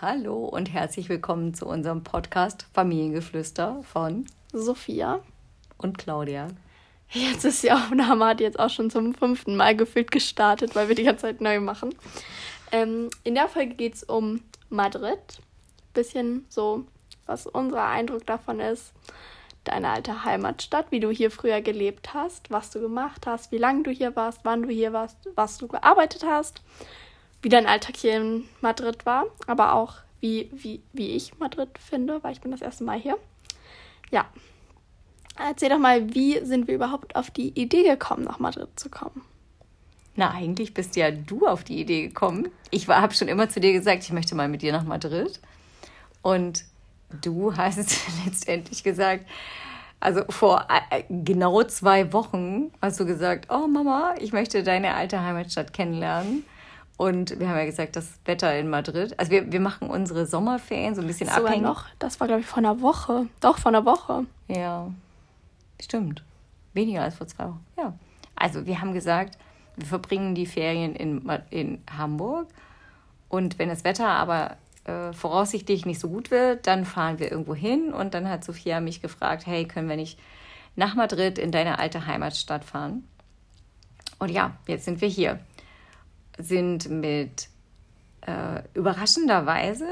Hallo 0.00 0.44
und 0.44 0.72
herzlich 0.72 1.08
willkommen 1.08 1.54
zu 1.54 1.66
unserem 1.66 2.04
Podcast 2.04 2.66
Familiengeflüster 2.72 3.82
von 3.82 4.26
Sophia 4.52 5.24
und 5.76 5.98
Claudia. 5.98 6.46
Jetzt 7.10 7.44
ist 7.44 7.64
die 7.64 7.72
Aufnahme 7.72 8.26
hat 8.26 8.40
jetzt 8.40 8.60
auch 8.60 8.70
schon 8.70 8.90
zum 8.90 9.12
fünften 9.12 9.56
Mal 9.56 9.74
gefühlt 9.74 10.12
gestartet, 10.12 10.76
weil 10.76 10.86
wir 10.86 10.94
die 10.94 11.02
ganze 11.02 11.22
Zeit 11.22 11.40
neu 11.40 11.58
machen. 11.58 11.96
Ähm, 12.70 13.10
in 13.24 13.34
der 13.34 13.48
Folge 13.48 13.74
geht 13.74 13.96
es 13.96 14.04
um 14.04 14.40
Madrid. 14.68 15.18
Bisschen 15.94 16.46
so, 16.48 16.84
was 17.26 17.48
unser 17.48 17.82
Eindruck 17.82 18.24
davon 18.24 18.60
ist. 18.60 18.92
Deine 19.64 19.90
alte 19.90 20.24
Heimatstadt, 20.24 20.92
wie 20.92 21.00
du 21.00 21.10
hier 21.10 21.32
früher 21.32 21.60
gelebt 21.60 22.14
hast, 22.14 22.52
was 22.52 22.70
du 22.70 22.80
gemacht 22.80 23.26
hast, 23.26 23.50
wie 23.50 23.58
lange 23.58 23.82
du 23.82 23.90
hier 23.90 24.14
warst, 24.14 24.42
wann 24.44 24.62
du 24.62 24.68
hier 24.68 24.92
warst, 24.92 25.16
was 25.34 25.58
du 25.58 25.66
gearbeitet 25.66 26.24
hast, 26.24 26.62
wie 27.42 27.48
dein 27.48 27.66
Alltag 27.66 27.96
hier 27.96 28.16
in 28.16 28.44
Madrid 28.60 29.06
war, 29.06 29.26
aber 29.46 29.74
auch 29.74 29.96
wie, 30.20 30.50
wie, 30.52 30.82
wie 30.92 31.10
ich 31.10 31.38
Madrid 31.38 31.70
finde, 31.78 32.22
weil 32.22 32.32
ich 32.32 32.40
bin 32.40 32.50
das 32.50 32.62
erste 32.62 32.84
Mal 32.84 32.98
hier. 32.98 33.16
Ja. 34.10 34.26
Erzähl 35.38 35.68
doch 35.68 35.78
mal, 35.78 36.12
wie 36.14 36.44
sind 36.44 36.66
wir 36.66 36.74
überhaupt 36.74 37.14
auf 37.14 37.30
die 37.30 37.50
Idee 37.50 37.84
gekommen, 37.84 38.24
nach 38.24 38.40
Madrid 38.40 38.68
zu 38.74 38.90
kommen? 38.90 39.22
Na, 40.16 40.32
eigentlich 40.32 40.74
bist 40.74 40.96
ja 40.96 41.12
du 41.12 41.46
auf 41.46 41.62
die 41.62 41.80
Idee 41.80 42.08
gekommen. 42.08 42.48
Ich 42.72 42.88
habe 42.88 43.14
schon 43.14 43.28
immer 43.28 43.48
zu 43.48 43.60
dir 43.60 43.72
gesagt, 43.72 44.02
ich 44.02 44.10
möchte 44.10 44.34
mal 44.34 44.48
mit 44.48 44.62
dir 44.62 44.72
nach 44.72 44.82
Madrid. 44.82 45.38
Und 46.22 46.64
du 47.22 47.56
hast 47.56 47.78
letztendlich 48.26 48.82
gesagt, 48.82 49.26
also 50.00 50.22
vor 50.28 50.66
äh, 50.90 51.04
genau 51.08 51.62
zwei 51.62 52.12
Wochen 52.12 52.72
hast 52.82 52.98
du 52.98 53.06
gesagt, 53.06 53.46
oh 53.48 53.68
Mama, 53.68 54.14
ich 54.18 54.32
möchte 54.32 54.64
deine 54.64 54.94
alte 54.94 55.22
Heimatstadt 55.22 55.72
kennenlernen. 55.72 56.44
Und 56.98 57.38
wir 57.38 57.48
haben 57.48 57.56
ja 57.56 57.64
gesagt, 57.64 57.94
das 57.94 58.18
Wetter 58.24 58.58
in 58.58 58.68
Madrid. 58.68 59.18
Also 59.20 59.30
wir, 59.30 59.52
wir 59.52 59.60
machen 59.60 59.88
unsere 59.88 60.26
Sommerferien 60.26 60.96
so 60.96 61.00
ein 61.00 61.06
bisschen 61.06 61.28
Sogar 61.28 61.44
abhängig. 61.44 61.62
noch, 61.62 61.84
das 62.00 62.18
war 62.18 62.26
glaube 62.26 62.40
ich 62.40 62.46
vor 62.46 62.58
einer 62.58 62.80
Woche. 62.80 63.28
Doch, 63.40 63.58
vor 63.58 63.70
einer 63.70 63.84
Woche. 63.84 64.26
Ja, 64.48 64.90
stimmt. 65.80 66.24
Weniger 66.74 67.02
als 67.02 67.14
vor 67.14 67.28
zwei 67.28 67.44
Wochen. 67.44 67.64
Ja. 67.78 67.94
Also 68.34 68.66
wir 68.66 68.80
haben 68.80 68.92
gesagt, 68.94 69.38
wir 69.76 69.86
verbringen 69.86 70.34
die 70.34 70.46
Ferien 70.46 70.96
in, 70.96 71.30
in 71.50 71.82
Hamburg. 71.96 72.48
Und 73.28 73.60
wenn 73.60 73.68
das 73.68 73.84
Wetter 73.84 74.08
aber 74.08 74.56
äh, 74.84 75.12
voraussichtlich 75.12 75.86
nicht 75.86 76.00
so 76.00 76.08
gut 76.08 76.32
wird, 76.32 76.66
dann 76.66 76.84
fahren 76.84 77.20
wir 77.20 77.30
irgendwo 77.30 77.54
hin. 77.54 77.92
Und 77.92 78.14
dann 78.14 78.28
hat 78.28 78.42
Sophia 78.42 78.80
mich 78.80 79.02
gefragt, 79.02 79.46
hey, 79.46 79.66
können 79.66 79.88
wir 79.88 79.96
nicht 79.96 80.18
nach 80.74 80.96
Madrid 80.96 81.38
in 81.38 81.52
deine 81.52 81.78
alte 81.78 82.06
Heimatstadt 82.06 82.64
fahren? 82.64 83.04
Und 84.18 84.30
ja, 84.30 84.56
jetzt 84.66 84.84
sind 84.84 85.00
wir 85.00 85.08
hier. 85.08 85.38
Sind 86.38 86.88
mit 86.88 87.48
äh, 88.22 88.62
überraschenderweise, 88.74 89.86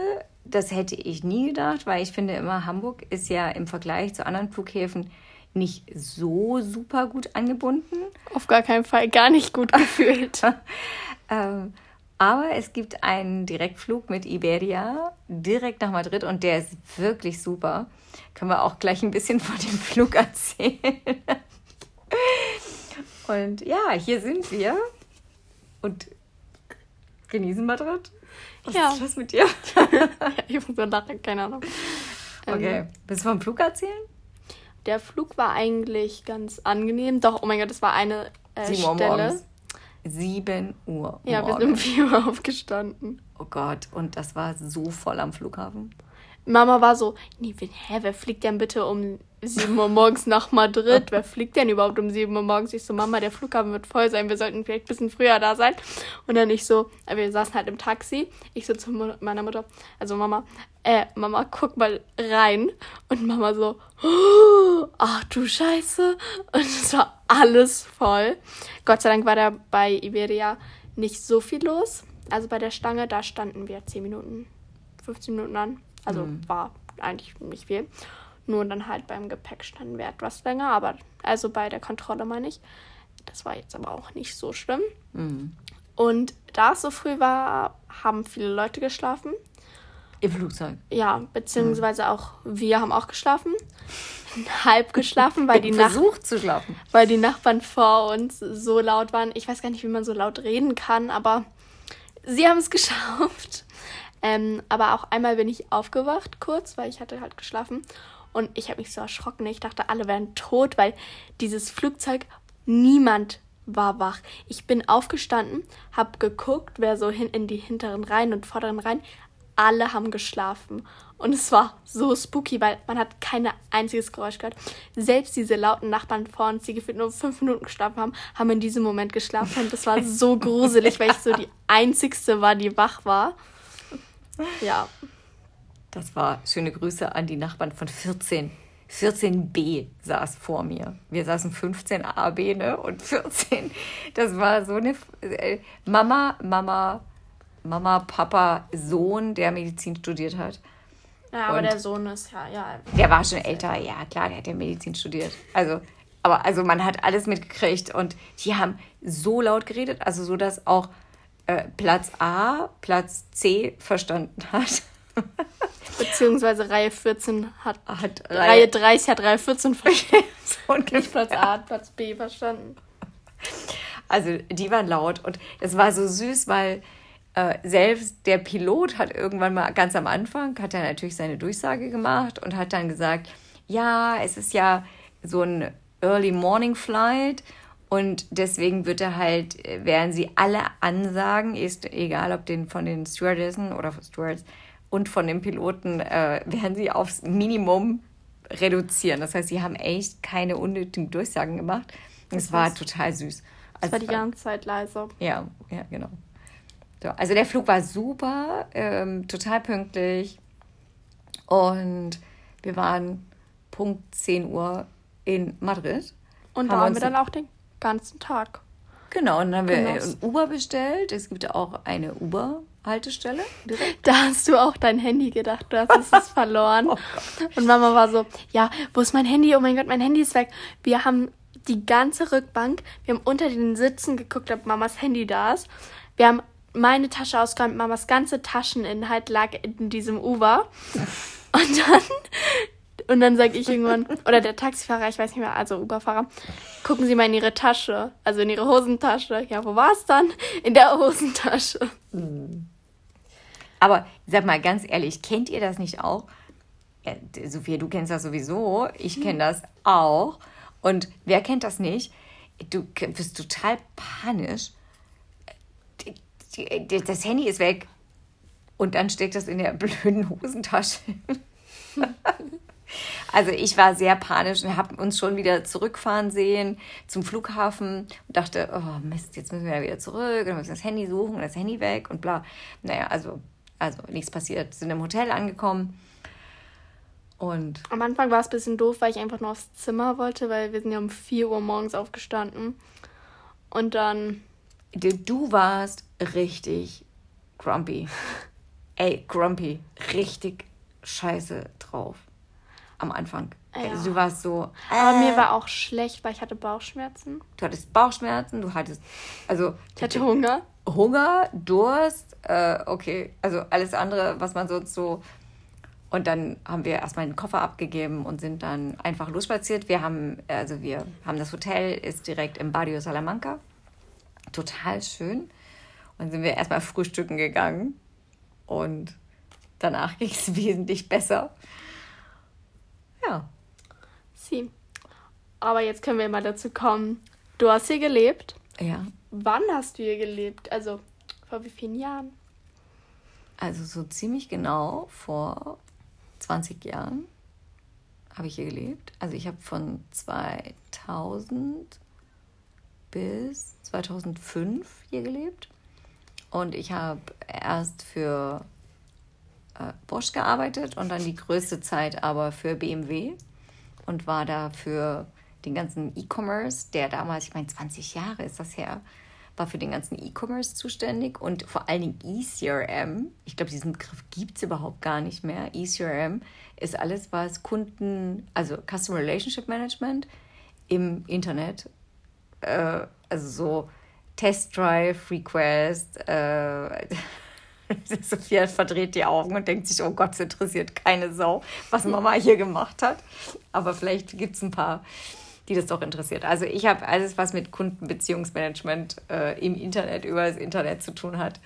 das 0.45 0.71
hätte 0.71 0.95
ich 0.95 1.25
nie 1.25 1.49
gedacht, 1.49 1.87
weil 1.87 2.03
ich 2.03 2.13
finde 2.13 2.35
immer, 2.35 2.67
Hamburg 2.67 3.05
ist 3.11 3.29
ja 3.29 3.49
im 3.49 3.67
Vergleich 3.67 4.15
zu 4.15 4.25
anderen 4.25 4.51
Flughäfen 4.51 5.11
nicht 5.55 5.85
so 5.95 6.61
super 6.61 7.07
gut 7.07 7.31
angebunden. 7.35 7.97
Auf 8.35 8.47
gar 8.47 8.63
keinen 8.63 8.85
Fall, 8.85 9.09
gar 9.09 9.31
nicht 9.31 9.53
gut 9.53 9.73
gefühlt. 9.73 10.43
ähm, 11.31 11.73
aber 12.19 12.51
es 12.53 12.73
gibt 12.73 13.03
einen 13.03 13.45
Direktflug 13.47 14.09
mit 14.09 14.25
Iberia 14.25 15.13
direkt 15.29 15.83
nach 15.83 15.91
Madrid 15.91 16.25
und 16.25 16.43
der 16.43 16.59
ist 16.59 16.71
wirklich 16.97 17.43
super. 17.43 17.87
Können 18.35 18.51
wir 18.51 18.63
auch 18.63 18.79
gleich 18.79 19.03
ein 19.03 19.11
bisschen 19.11 19.41
von 19.41 19.57
dem 19.57 19.79
Flug 19.79 20.15
erzählen. 20.15 20.79
und 23.29 23.67
ja, 23.67 23.93
hier 23.93 24.21
sind 24.21 24.51
wir 24.51 24.77
und 25.83 26.07
genießen 27.29 27.65
Madrid. 27.65 28.11
Was 28.65 28.75
ja. 28.75 28.93
ist 28.93 29.01
los 29.01 29.17
mit 29.17 29.33
dir? 29.33 29.47
ja, 29.93 30.09
ich 30.49 30.67
muss 30.67 30.77
so 30.77 30.85
lachen, 30.85 31.23
keine 31.23 31.45
Ahnung. 31.45 31.63
Okay, 32.47 32.79
ähm, 32.79 32.89
willst 33.07 33.25
du 33.25 33.29
vom 33.29 33.41
Flug 33.41 33.61
erzählen? 33.61 33.93
Der 34.87 35.01
Flug 35.01 35.37
war 35.37 35.53
eigentlich 35.53 36.25
ganz 36.25 36.61
angenehm. 36.61 37.21
Doch, 37.21 37.43
oh 37.43 37.47
mein 37.47 37.59
Gott, 37.59 37.71
das 37.71 37.83
war 37.83 37.93
eine 37.93 38.31
äh, 38.55 38.67
7 38.67 38.85
Uhr 38.85 38.95
Stelle. 38.95 39.09
Morgens. 39.09 39.45
7 40.05 40.75
Uhr. 40.87 41.21
Ja, 41.25 41.45
wir 41.47 41.55
sind 41.55 41.71
um 41.71 41.77
4 41.77 42.05
Uhr 42.05 42.29
aufgestanden. 42.29 43.23
Oh 43.39 43.47
Gott, 43.51 43.89
und 43.93 44.17
das 44.17 44.37
war 44.37 44.55
so 44.57 44.91
voll 44.91 45.19
am 45.19 45.33
Flughafen. 45.33 45.95
Mama 46.47 46.81
war 46.81 46.95
so, 46.95 47.15
nee, 47.39 47.55
hä, 47.59 47.99
wer 48.01 48.15
fliegt 48.15 48.45
denn 48.45 48.59
bitte 48.59 48.87
um 48.87 49.19
7 49.43 49.77
Uhr 49.77 49.89
morgens 49.89 50.27
nach 50.27 50.53
Madrid? 50.53 51.11
Wer 51.11 51.25
fliegt 51.25 51.57
denn 51.57 51.69
überhaupt 51.69 51.99
um 51.99 52.09
7 52.09 52.35
Uhr 52.35 52.43
morgens? 52.43 52.73
Ich 52.73 52.85
so, 52.85 52.95
Mama, 52.95 53.21
der 53.21 53.31
Flughafen 53.31 53.73
wird 53.73 53.87
voll 53.87 54.11
sein, 54.11 54.29
wir 54.29 54.37
sollten 54.37 54.65
vielleicht 54.65 54.85
ein 54.85 54.89
bisschen 54.89 55.11
früher 55.11 55.39
da 55.39 55.57
sein. 55.57 55.75
Und 56.27 56.37
dann 56.37 56.49
ich 56.51 56.65
so, 56.65 56.91
äh, 57.07 57.17
wir 57.17 57.31
saßen 57.31 57.55
halt 57.55 57.69
im 57.69 57.79
Taxi. 57.79 58.29
Ich 58.55 58.67
so 58.67 58.75
zu 58.75 58.91
meiner 59.21 59.43
Mutter, 59.43 59.65
also 59.99 60.17
Mama, 60.17 60.45
äh, 60.85 61.07
Mama, 61.17 61.45
guck 61.51 61.77
mal 61.77 62.01
rein. 62.19 62.71
Und 63.09 63.27
Mama 63.27 63.55
so, 63.55 63.81
oh, 64.03 64.87
ach 64.99 65.25
du 65.25 65.47
Scheiße. 65.47 66.17
Und 66.53 66.61
es 66.61 66.93
war 66.93 67.23
alles 67.29 67.83
voll. 67.83 68.37
Gott 68.85 69.03
sei 69.03 69.11
Dank 69.11 69.27
war 69.27 69.37
da 69.37 69.53
bei 69.71 69.93
Iberia 69.93 70.59
nicht 70.95 71.23
so 71.23 71.41
viel 71.41 71.65
los. 71.65 72.05
Also 72.31 72.49
bei 72.49 72.59
der 72.59 72.71
Stange, 72.71 73.07
da 73.07 73.23
standen 73.23 73.69
wir 73.69 73.85
10 73.85 74.03
Minuten, 74.03 74.47
15 75.05 75.35
Minuten 75.35 75.57
an. 75.57 75.81
Also 76.07 76.25
mhm. 76.25 76.49
war 76.49 76.71
eigentlich 77.01 77.39
nicht 77.41 77.67
viel. 77.67 77.87
Nur 78.47 78.65
dann 78.65 78.87
halt 78.87 79.07
beim 79.07 79.29
Gepäck 79.29 79.65
standen 79.65 79.99
wir 79.99 80.07
etwas 80.07 80.43
länger, 80.45 80.71
aber 80.71 80.97
also 81.23 81.51
bei 81.51 81.69
der 81.69 81.81
Kontrolle 81.81 82.25
meine 82.25 82.49
ich. 82.49 82.61
Das 83.27 83.45
war 83.45 83.57
jetzt 83.57 83.75
aber 83.75 83.91
auch 83.91 84.15
nicht 84.15 84.37
so 84.37 84.53
schlimm. 84.53 84.81
Mhm. 85.13 85.57
Und 85.97 86.35
da 86.53 86.73
es 86.73 86.83
so 86.83 86.91
früh 86.91 87.19
war, 87.19 87.79
haben 88.03 88.25
viele 88.25 88.55
Leute 88.55 88.81
geschlafen. 88.81 89.33
Im 90.21 90.31
Flugzeug? 90.31 90.79
Ja, 90.91 91.23
beziehungsweise 91.33 92.03
mhm. 92.03 92.09
auch 92.09 92.33
wir 92.45 92.81
haben 92.81 92.93
auch 92.93 93.09
geschlafen. 93.09 93.53
Halb 94.65 94.93
geschlafen, 94.93 95.49
weil 95.49 95.61
die 95.61 95.73
Versucht 95.75 96.27
zu 96.27 96.39
schlafen. 96.39 96.77
Weil 96.93 97.07
die 97.07 97.17
Nachbarn 97.17 97.61
vor 97.61 98.13
uns 98.13 98.39
so 98.39 98.81
laut 98.81 99.13
waren. 99.13 99.31
Ich 99.35 99.49
weiß 99.49 99.63
gar 99.63 99.71
nicht, 99.71 99.83
wie 99.83 99.89
man 99.89 100.05
so 100.05 100.13
laut 100.13 100.39
reden 100.39 100.75
kann, 100.75 101.11
aber 101.11 101.45
sie 102.25 102.47
haben 102.47 102.59
es 102.59 102.71
geschafft. 102.71 103.65
Ähm, 104.23 104.63
aber 104.69 104.95
auch 104.95 105.05
einmal 105.11 105.37
bin 105.37 105.49
ich 105.49 105.71
aufgewacht 105.71 106.41
kurz, 106.41 106.77
weil 106.77 106.89
ich 106.89 107.01
hatte 107.01 107.21
halt 107.21 107.37
geschlafen. 107.37 107.83
Und 108.33 108.51
ich 108.55 108.69
habe 108.69 108.81
mich 108.81 108.93
so 108.93 109.01
erschrocken. 109.01 109.47
Ich 109.47 109.61
dachte, 109.61 109.89
alle 109.89 110.07
wären 110.07 110.35
tot, 110.35 110.77
weil 110.77 110.95
dieses 111.41 111.71
Flugzeug, 111.71 112.27
niemand 112.67 113.41
war 113.67 113.99
wach. 113.99 114.19
Ich 114.47 114.67
bin 114.67 114.89
aufgestanden, 114.89 115.65
habe 115.93 116.19
geguckt, 116.19 116.79
wer 116.79 116.97
so 116.97 117.11
hin 117.11 117.29
in 117.31 117.47
die 117.47 117.57
hinteren 117.57 118.05
Reihen 118.05 118.33
und 118.33 118.47
vorderen 118.47 118.79
Reihen. 118.79 119.03
Alle 119.57 119.93
haben 119.93 120.11
geschlafen. 120.11 120.87
Und 121.19 121.33
es 121.33 121.51
war 121.51 121.79
so 121.85 122.15
spooky, 122.15 122.61
weil 122.61 122.77
man 122.87 122.99
hat 122.99 123.21
kein 123.23 123.49
einziges 123.71 124.13
Geräusch 124.13 124.37
gehört. 124.39 124.57
Selbst 124.95 125.35
diese 125.35 125.57
lauten 125.57 125.89
Nachbarn 125.89 126.27
vor 126.27 126.49
uns, 126.49 126.65
die 126.65 126.75
gefühlt 126.75 126.99
nur 126.99 127.11
fünf 127.11 127.41
Minuten 127.41 127.65
geschlafen 127.65 127.97
haben, 127.97 128.13
haben 128.35 128.51
in 128.51 128.61
diesem 128.61 128.83
Moment 128.83 129.15
geschlafen. 129.15 129.63
Und 129.63 129.73
das 129.73 129.87
war 129.87 130.03
so 130.03 130.37
gruselig, 130.39 131.01
weil 131.01 131.11
ich 131.11 131.19
so 131.19 131.33
die 131.33 131.49
einzigste 131.67 132.43
war, 132.43 132.55
die 132.55 132.77
wach 132.77 133.05
war. 133.05 133.35
Ja. 134.61 134.89
Das 135.91 136.15
war 136.15 136.41
schöne 136.45 136.73
Grüße 136.73 137.15
an 137.15 137.27
die 137.27 137.37
Nachbarn 137.37 137.73
von 137.73 137.89
14. 137.89 138.51
14b 138.91 139.87
saß 140.03 140.37
vor 140.37 140.63
mir. 140.63 140.97
Wir 141.11 141.25
saßen 141.25 141.53
15a, 141.53 142.57
ne? 142.57 142.77
Und 142.77 143.03
14. 143.03 143.71
Das 144.15 144.37
war 144.37 144.65
so 144.65 144.75
eine 144.75 144.95
äh, 145.23 145.59
Mama, 145.85 146.37
Mama, 146.43 147.01
Mama, 147.65 148.01
Papa, 148.01 148.69
Sohn, 148.73 149.35
der 149.35 149.51
Medizin 149.51 149.97
studiert 149.97 150.37
hat. 150.37 150.61
Ja, 151.33 151.49
aber 151.49 151.59
und 151.59 151.65
der 151.65 151.81
Sohn 151.81 152.07
ist 152.07 152.33
ja, 152.33 152.49
ja. 152.49 152.81
Der 152.97 153.11
war 153.11 153.25
schon 153.25 153.39
älter, 153.39 153.77
ja, 153.77 154.05
klar, 154.11 154.29
der 154.29 154.39
hat 154.39 154.47
ja 154.47 154.55
Medizin 154.55 154.95
studiert. 154.95 155.33
Also, 155.53 155.81
aber 156.23 156.45
also 156.47 156.63
man 156.65 156.85
hat 156.85 157.05
alles 157.05 157.27
mitgekriegt 157.27 157.95
und 157.95 158.17
die 158.45 158.55
haben 158.55 158.79
so 159.03 159.41
laut 159.41 159.67
geredet, 159.67 160.03
also 160.03 160.25
so, 160.25 160.37
dass 160.37 160.67
auch 160.67 160.89
äh, 161.47 161.65
Platz 161.77 162.13
A 162.19 162.69
Platz 162.81 163.31
C 163.31 163.77
verstanden 163.79 164.43
hat. 164.53 164.83
Beziehungsweise 165.99 166.69
Reihe 166.69 166.91
14 166.91 167.47
hat, 167.65 167.79
hat 167.87 168.23
Reihe, 168.29 168.51
Reihe 168.51 168.69
30 168.69 169.09
hat 169.09 169.21
Reihe 169.21 169.39
14 169.39 169.75
verstanden. 169.75 170.27
und 170.67 170.93
nicht 170.93 171.11
Platz 171.11 171.33
A 171.33 171.53
hat 171.53 171.67
Platz 171.67 171.91
B 171.91 172.15
verstanden. 172.15 172.77
Also 174.09 174.39
die 174.51 174.71
waren 174.71 174.87
laut 174.87 175.25
und 175.25 175.39
es 175.61 175.77
war 175.77 175.93
so 175.93 176.07
süß, 176.07 176.49
weil 176.49 176.83
äh, 177.35 177.59
selbst 177.65 178.27
der 178.27 178.39
Pilot 178.39 178.99
hat 178.99 179.15
irgendwann 179.15 179.55
mal 179.55 179.71
ganz 179.73 179.97
am 179.97 180.07
Anfang, 180.07 180.59
hat 180.61 180.75
er 180.75 180.83
natürlich 180.83 181.17
seine 181.17 181.39
Durchsage 181.39 181.91
gemacht 181.91 182.45
und 182.45 182.57
hat 182.57 182.73
dann 182.73 182.89
gesagt, 182.89 183.29
ja, 183.67 184.19
es 184.23 184.37
ist 184.37 184.55
ja 184.55 184.85
so 185.23 185.43
ein 185.43 185.73
Early 186.01 186.33
Morning 186.33 186.75
Flight 186.75 187.43
und 187.89 188.27
deswegen 188.31 188.85
wird 188.85 189.01
er 189.01 189.17
halt, 189.17 189.57
werden 189.85 190.13
sie 190.13 190.31
alle 190.35 190.63
Ansagen, 190.81 191.55
ist 191.55 191.93
egal 191.93 192.33
ob 192.33 192.45
den 192.47 192.69
von 192.69 192.85
den 192.85 193.07
Stewardessen 193.07 193.73
oder 193.73 193.93
Stewards 194.03 194.45
und 194.91 195.09
von 195.09 195.27
den 195.27 195.41
Piloten, 195.41 196.01
äh, 196.01 196.43
werden 196.47 196.75
sie 196.75 196.91
aufs 196.91 197.23
Minimum 197.23 198.03
reduzieren. 198.51 199.21
Das 199.21 199.35
heißt, 199.35 199.49
sie 199.49 199.63
haben 199.63 199.77
echt 199.77 200.23
keine 200.23 200.57
unnötigen 200.57 201.11
Durchsagen 201.11 201.57
gemacht. 201.57 201.93
Das 202.31 202.53
war 202.53 202.75
total 202.75 203.13
süß. 203.13 203.43
Also, 203.81 203.93
war 203.93 203.99
die 203.99 204.07
ganze 204.07 204.43
Zeit 204.43 204.65
leise. 204.65 205.09
Ja, 205.21 205.47
ja, 205.71 205.83
genau. 205.91 206.09
So, 207.03 207.11
also 207.11 207.35
der 207.35 207.45
Flug 207.45 207.69
war 207.69 207.83
super, 207.83 208.67
ähm, 208.75 209.29
total 209.29 209.61
pünktlich. 209.61 210.39
Und 211.47 212.19
wir 212.63 212.75
waren 212.75 213.31
Punkt 213.71 214.15
10 214.15 214.47
Uhr 214.47 214.87
in 215.25 215.57
Madrid. 215.61 216.15
Und 216.55 216.73
da 216.73 216.79
haben 216.79 216.95
wir 216.95 217.01
dann 217.01 217.17
auch 217.17 217.29
den 217.29 217.47
ganzen 217.81 218.19
Tag. 218.19 218.61
Genau, 219.11 219.41
und 219.41 219.53
dann 219.53 219.61
haben 219.61 219.69
wir 219.69 219.77
ein 219.77 220.17
Uber 220.21 220.47
bestellt. 220.47 221.13
Es 221.13 221.29
gibt 221.29 221.51
auch 221.51 221.81
eine 221.85 222.15
Uber-Haltestelle 222.15 223.43
direkt. 223.65 224.07
Da 224.07 224.15
hast 224.27 224.47
du 224.49 224.61
auch 224.61 224.77
dein 224.77 224.99
Handy 224.99 225.31
gedacht, 225.31 225.67
du 225.71 225.79
hast 225.79 226.13
es 226.13 226.29
verloren. 226.35 226.89
oh 226.89 226.97
und 227.55 227.67
Mama 227.67 227.95
war 227.95 228.09
so, 228.11 228.27
ja, 228.53 228.71
wo 228.93 229.01
ist 229.01 229.15
mein 229.15 229.25
Handy? 229.25 229.57
Oh 229.57 229.61
mein 229.61 229.77
Gott, 229.77 229.87
mein 229.87 230.01
Handy 230.01 230.21
ist 230.21 230.35
weg. 230.35 230.51
Wir 230.83 231.05
haben 231.05 231.33
die 231.69 231.87
ganze 231.87 232.31
Rückbank, 232.31 232.83
wir 233.05 233.15
haben 233.15 233.23
unter 233.25 233.49
den 233.49 233.77
Sitzen 233.77 234.17
geguckt, 234.17 234.51
ob 234.51 234.67
Mamas 234.67 235.01
Handy 235.01 235.27
da 235.27 235.55
ist. 235.55 235.69
Wir 236.17 236.27
haben 236.27 236.43
meine 236.73 237.09
Tasche 237.09 237.41
ausgeräumt, 237.41 237.77
Mamas 237.77 238.07
ganze 238.07 238.43
Tascheninhalt 238.43 239.29
lag 239.29 239.53
in 239.63 239.89
diesem 239.89 240.19
Uber. 240.23 240.69
Und 241.53 241.79
dann 241.79 242.03
und 243.09 243.21
dann 243.21 243.37
sage 243.37 243.59
ich 243.59 243.69
irgendwann, 243.69 244.07
oder 244.27 244.41
der 244.41 244.57
Taxifahrer, 244.57 245.09
ich 245.09 245.19
weiß 245.19 245.31
nicht 245.31 245.41
mehr, 245.41 245.55
also 245.55 245.79
Uberfahrer, 245.79 246.27
gucken 246.83 247.07
Sie 247.07 247.15
mal 247.15 247.27
in 247.27 247.35
Ihre 247.35 247.55
Tasche, 247.55 248.13
also 248.25 248.41
in 248.41 248.51
Ihre 248.51 248.67
Hosentasche. 248.67 249.47
Ja, 249.49 249.65
wo 249.65 249.77
war 249.77 249.93
es 249.93 250.05
dann? 250.05 250.31
In 250.65 250.75
der 250.75 250.99
Hosentasche. 250.99 251.79
Hm. 252.13 252.67
Aber 253.79 254.07
sag 254.27 254.45
mal 254.45 254.61
ganz 254.61 254.85
ehrlich, 254.89 255.23
kennt 255.23 255.49
ihr 255.49 255.61
das 255.61 255.79
nicht 255.79 256.01
auch? 256.01 256.25
Ja, 257.05 257.15
Sophia, 257.49 257.77
du 257.77 257.89
kennst 257.89 258.11
das 258.11 258.23
sowieso, 258.23 258.89
ich 258.99 259.21
kenne 259.21 259.39
das 259.39 259.63
auch. 259.85 260.41
Und 260.81 261.09
wer 261.25 261.41
kennt 261.43 261.63
das 261.63 261.79
nicht? 261.79 262.13
Du 262.71 262.83
bist 262.83 263.37
total 263.37 263.79
panisch. 263.95 264.71
Das 267.07 267.25
Handy 267.25 267.49
ist 267.49 267.59
weg. 267.59 267.87
Und 268.77 268.95
dann 268.95 269.11
steckt 269.11 269.35
das 269.35 269.47
in 269.47 269.59
der 269.59 269.73
blöden 269.73 270.29
Hosentasche. 270.29 270.99
Also 273.33 273.51
ich 273.51 273.77
war 273.77 273.95
sehr 273.95 274.17
panisch 274.17 274.65
und 274.65 274.77
habe 274.77 274.97
uns 274.97 275.19
schon 275.19 275.37
wieder 275.37 275.65
zurückfahren 275.65 276.31
sehen 276.31 276.79
zum 277.07 277.23
Flughafen 277.23 278.07
und 278.29 278.37
dachte, 278.37 278.69
oh 278.73 279.01
Mist, 279.07 279.37
jetzt 279.37 279.53
müssen 279.53 279.67
wir 279.67 279.77
ja 279.77 279.83
wieder 279.83 279.99
zurück 279.99 280.41
und 280.41 280.47
dann 280.47 280.57
müssen 280.57 280.69
wir 280.69 280.75
das 280.75 280.85
Handy 280.85 281.07
suchen 281.07 281.35
und 281.37 281.43
das 281.43 281.57
Handy 281.57 281.81
weg 281.81 282.11
und 282.11 282.21
bla. 282.21 282.45
Naja, 282.83 283.09
also, 283.09 283.41
also 283.79 283.99
nichts 284.09 284.31
passiert. 284.31 284.75
Sind 284.75 284.91
im 284.91 285.03
Hotel 285.03 285.31
angekommen 285.31 285.99
und... 287.39 287.83
Am 287.91 288.03
Anfang 288.03 288.31
war 288.31 288.41
es 288.41 288.47
ein 288.47 288.51
bisschen 288.51 288.77
doof, 288.77 289.01
weil 289.01 289.11
ich 289.11 289.19
einfach 289.19 289.41
nur 289.41 289.51
aufs 289.51 289.73
Zimmer 289.75 290.19
wollte, 290.19 290.49
weil 290.49 290.73
wir 290.73 290.81
sind 290.81 290.93
ja 290.93 290.99
um 290.99 291.11
4 291.11 291.49
Uhr 291.49 291.61
morgens 291.61 291.95
aufgestanden 291.95 292.77
und 293.71 293.95
dann... 293.95 294.43
Du 294.93 295.53
warst 295.53 296.05
richtig 296.35 297.05
grumpy. 297.59 298.09
Ey, 298.97 299.25
grumpy. 299.29 299.81
Richtig 300.15 300.65
scheiße 301.03 301.65
drauf 301.79 302.17
am 302.99 303.13
Anfang. 303.13 303.55
Ja. 303.75 303.91
Also 303.91 304.11
du 304.11 304.15
warst 304.15 304.43
so. 304.43 304.71
Äh, 304.91 304.95
Aber 304.95 305.19
mir 305.19 305.37
war 305.37 305.53
auch 305.53 305.69
schlecht, 305.69 306.25
weil 306.25 306.33
ich 306.33 306.41
hatte 306.41 306.55
Bauchschmerzen. 306.55 307.41
Du 307.57 307.65
hattest 307.65 307.93
Bauchschmerzen, 307.93 308.61
du 308.63 308.75
hattest. 308.75 309.03
Also. 309.49 309.75
Ich 309.95 310.03
hatte 310.03 310.21
Hunger. 310.21 310.63
Hunger, 310.89 311.51
Durst, 311.53 312.37
äh, 312.43 312.79
okay. 312.87 313.35
Also 313.43 313.61
alles 313.71 313.93
andere, 313.93 314.41
was 314.41 314.55
man 314.55 314.69
sonst 314.69 314.95
so. 314.95 315.23
Und 316.11 316.27
dann 316.27 316.57
haben 316.65 316.85
wir 316.85 316.95
erstmal 316.95 317.27
den 317.27 317.35
Koffer 317.35 317.61
abgegeben 317.61 318.25
und 318.25 318.41
sind 318.41 318.63
dann 318.63 318.99
einfach 319.01 319.29
losspaziert. 319.29 319.89
Wir 319.89 320.01
haben, 320.01 320.39
also 320.47 320.81
wir 320.81 321.05
haben 321.25 321.39
das 321.39 321.53
Hotel, 321.53 321.95
ist 321.99 322.27
direkt 322.27 322.59
im 322.59 322.71
Barrio 322.71 323.01
Salamanca. 323.01 323.59
Total 324.53 325.03
schön. 325.03 325.41
Und 325.41 325.51
dann 326.19 326.31
sind 326.31 326.43
wir 326.43 326.57
erstmal 326.57 326.81
frühstücken 326.81 327.37
gegangen. 327.37 327.99
Und 328.67 329.17
danach 329.79 330.17
ging 330.19 330.31
es 330.31 330.55
wesentlich 330.55 331.09
besser. 331.09 331.51
Sie. 334.49 334.71
Aber 335.61 335.81
jetzt 335.81 336.03
können 336.03 336.19
wir 336.19 336.29
mal 336.29 336.43
dazu 336.43 336.71
kommen. 336.71 337.23
Du 337.59 337.71
hast 337.71 337.87
hier 337.87 337.99
gelebt. 337.99 338.55
Ja. 338.81 339.07
Wann 339.31 339.63
hast 339.73 339.99
du 339.99 340.03
hier 340.03 340.19
gelebt? 340.19 340.71
Also 340.71 341.01
vor 341.49 341.65
wie 341.65 341.71
vielen 341.71 341.99
Jahren? 341.99 342.31
Also 343.57 343.85
so 343.85 344.03
ziemlich 344.05 344.49
genau 344.49 345.09
vor 345.11 345.79
20 346.41 346.85
Jahren 346.85 347.27
habe 348.35 348.49
ich 348.49 348.57
hier 348.57 348.67
gelebt. 348.67 349.13
Also 349.19 349.35
ich 349.35 349.47
habe 349.47 349.57
von 349.61 350.05
2000 350.11 351.99
bis 353.11 353.81
2005 353.83 354.87
hier 355.09 355.23
gelebt. 355.23 355.69
Und 356.51 356.75
ich 356.75 356.93
habe 356.93 357.21
erst 357.49 358.03
für 358.03 358.65
äh, 359.79 359.93
Bosch 360.07 360.33
gearbeitet 360.33 360.97
und 360.97 361.09
dann 361.09 361.25
die 361.25 361.35
größte 361.35 361.81
Zeit 361.81 362.23
aber 362.23 362.53
für 362.53 362.75
BMW 362.75 363.35
und 364.07 364.27
war 364.27 364.45
da 364.45 364.71
für 364.71 365.27
den 365.65 365.75
ganzen 365.75 366.17
E-Commerce, 366.17 366.91
der 366.93 367.09
damals, 367.09 367.49
ich 367.49 367.55
meine, 367.55 367.67
20 367.67 368.15
Jahre 368.15 368.45
ist 368.45 368.59
das 368.61 368.77
her, 368.77 369.01
war 369.57 369.67
für 369.67 369.79
den 369.79 369.91
ganzen 369.91 370.19
E-Commerce 370.19 370.75
zuständig 370.75 371.41
und 371.41 371.65
vor 371.65 371.89
allen 371.89 372.03
Dingen 372.03 372.19
ECRM. 372.23 373.29
Ich 373.45 373.57
glaube, 373.57 373.71
diesen 373.71 373.93
Begriff 373.93 374.23
gibt 374.31 374.57
es 374.57 374.63
überhaupt 374.63 375.01
gar 375.01 375.21
nicht 375.21 375.45
mehr. 375.45 375.71
ECRM 375.75 376.43
ist 376.79 376.99
alles, 376.99 377.33
was 377.33 377.63
Kunden, 377.63 378.47
also 378.55 378.77
Customer 378.89 379.19
Relationship 379.19 379.67
Management 379.67 380.29
im 380.89 381.25
Internet, 381.27 381.89
äh, 382.61 383.07
also 383.29 383.49
so 383.49 383.91
Test 384.37 384.77
Drive, 384.77 385.31
Request, 385.31 386.29
äh, 386.29 387.07
Sophia 388.23 388.67
verdreht 388.67 389.15
die 389.15 389.25
Augen 389.25 389.55
und 389.55 389.69
denkt 389.69 389.87
sich, 389.87 390.03
oh 390.03 390.11
Gott, 390.11 390.35
es 390.35 390.41
interessiert 390.41 390.97
keine 390.97 391.33
Sau, 391.33 391.63
was 391.91 392.05
Mama 392.05 392.33
hier 392.33 392.57
gemacht 392.57 393.03
hat. 393.03 393.19
Aber 393.73 393.95
vielleicht 393.95 394.37
gibt 394.37 394.57
es 394.57 394.63
ein 394.63 394.71
paar, 394.71 395.05
die 395.69 395.75
das 395.75 395.87
doch 395.87 396.03
interessiert. 396.03 396.45
Also 396.45 396.65
ich 396.65 396.87
habe 396.87 397.07
alles, 397.07 397.39
was 397.39 397.53
mit 397.53 397.71
Kundenbeziehungsmanagement 397.71 399.17
äh, 399.31 399.59
im 399.65 399.75
Internet, 399.75 400.25
über 400.25 400.49
das 400.49 400.57
Internet 400.57 401.03
zu 401.03 401.15
tun 401.15 401.39
hat, 401.39 401.61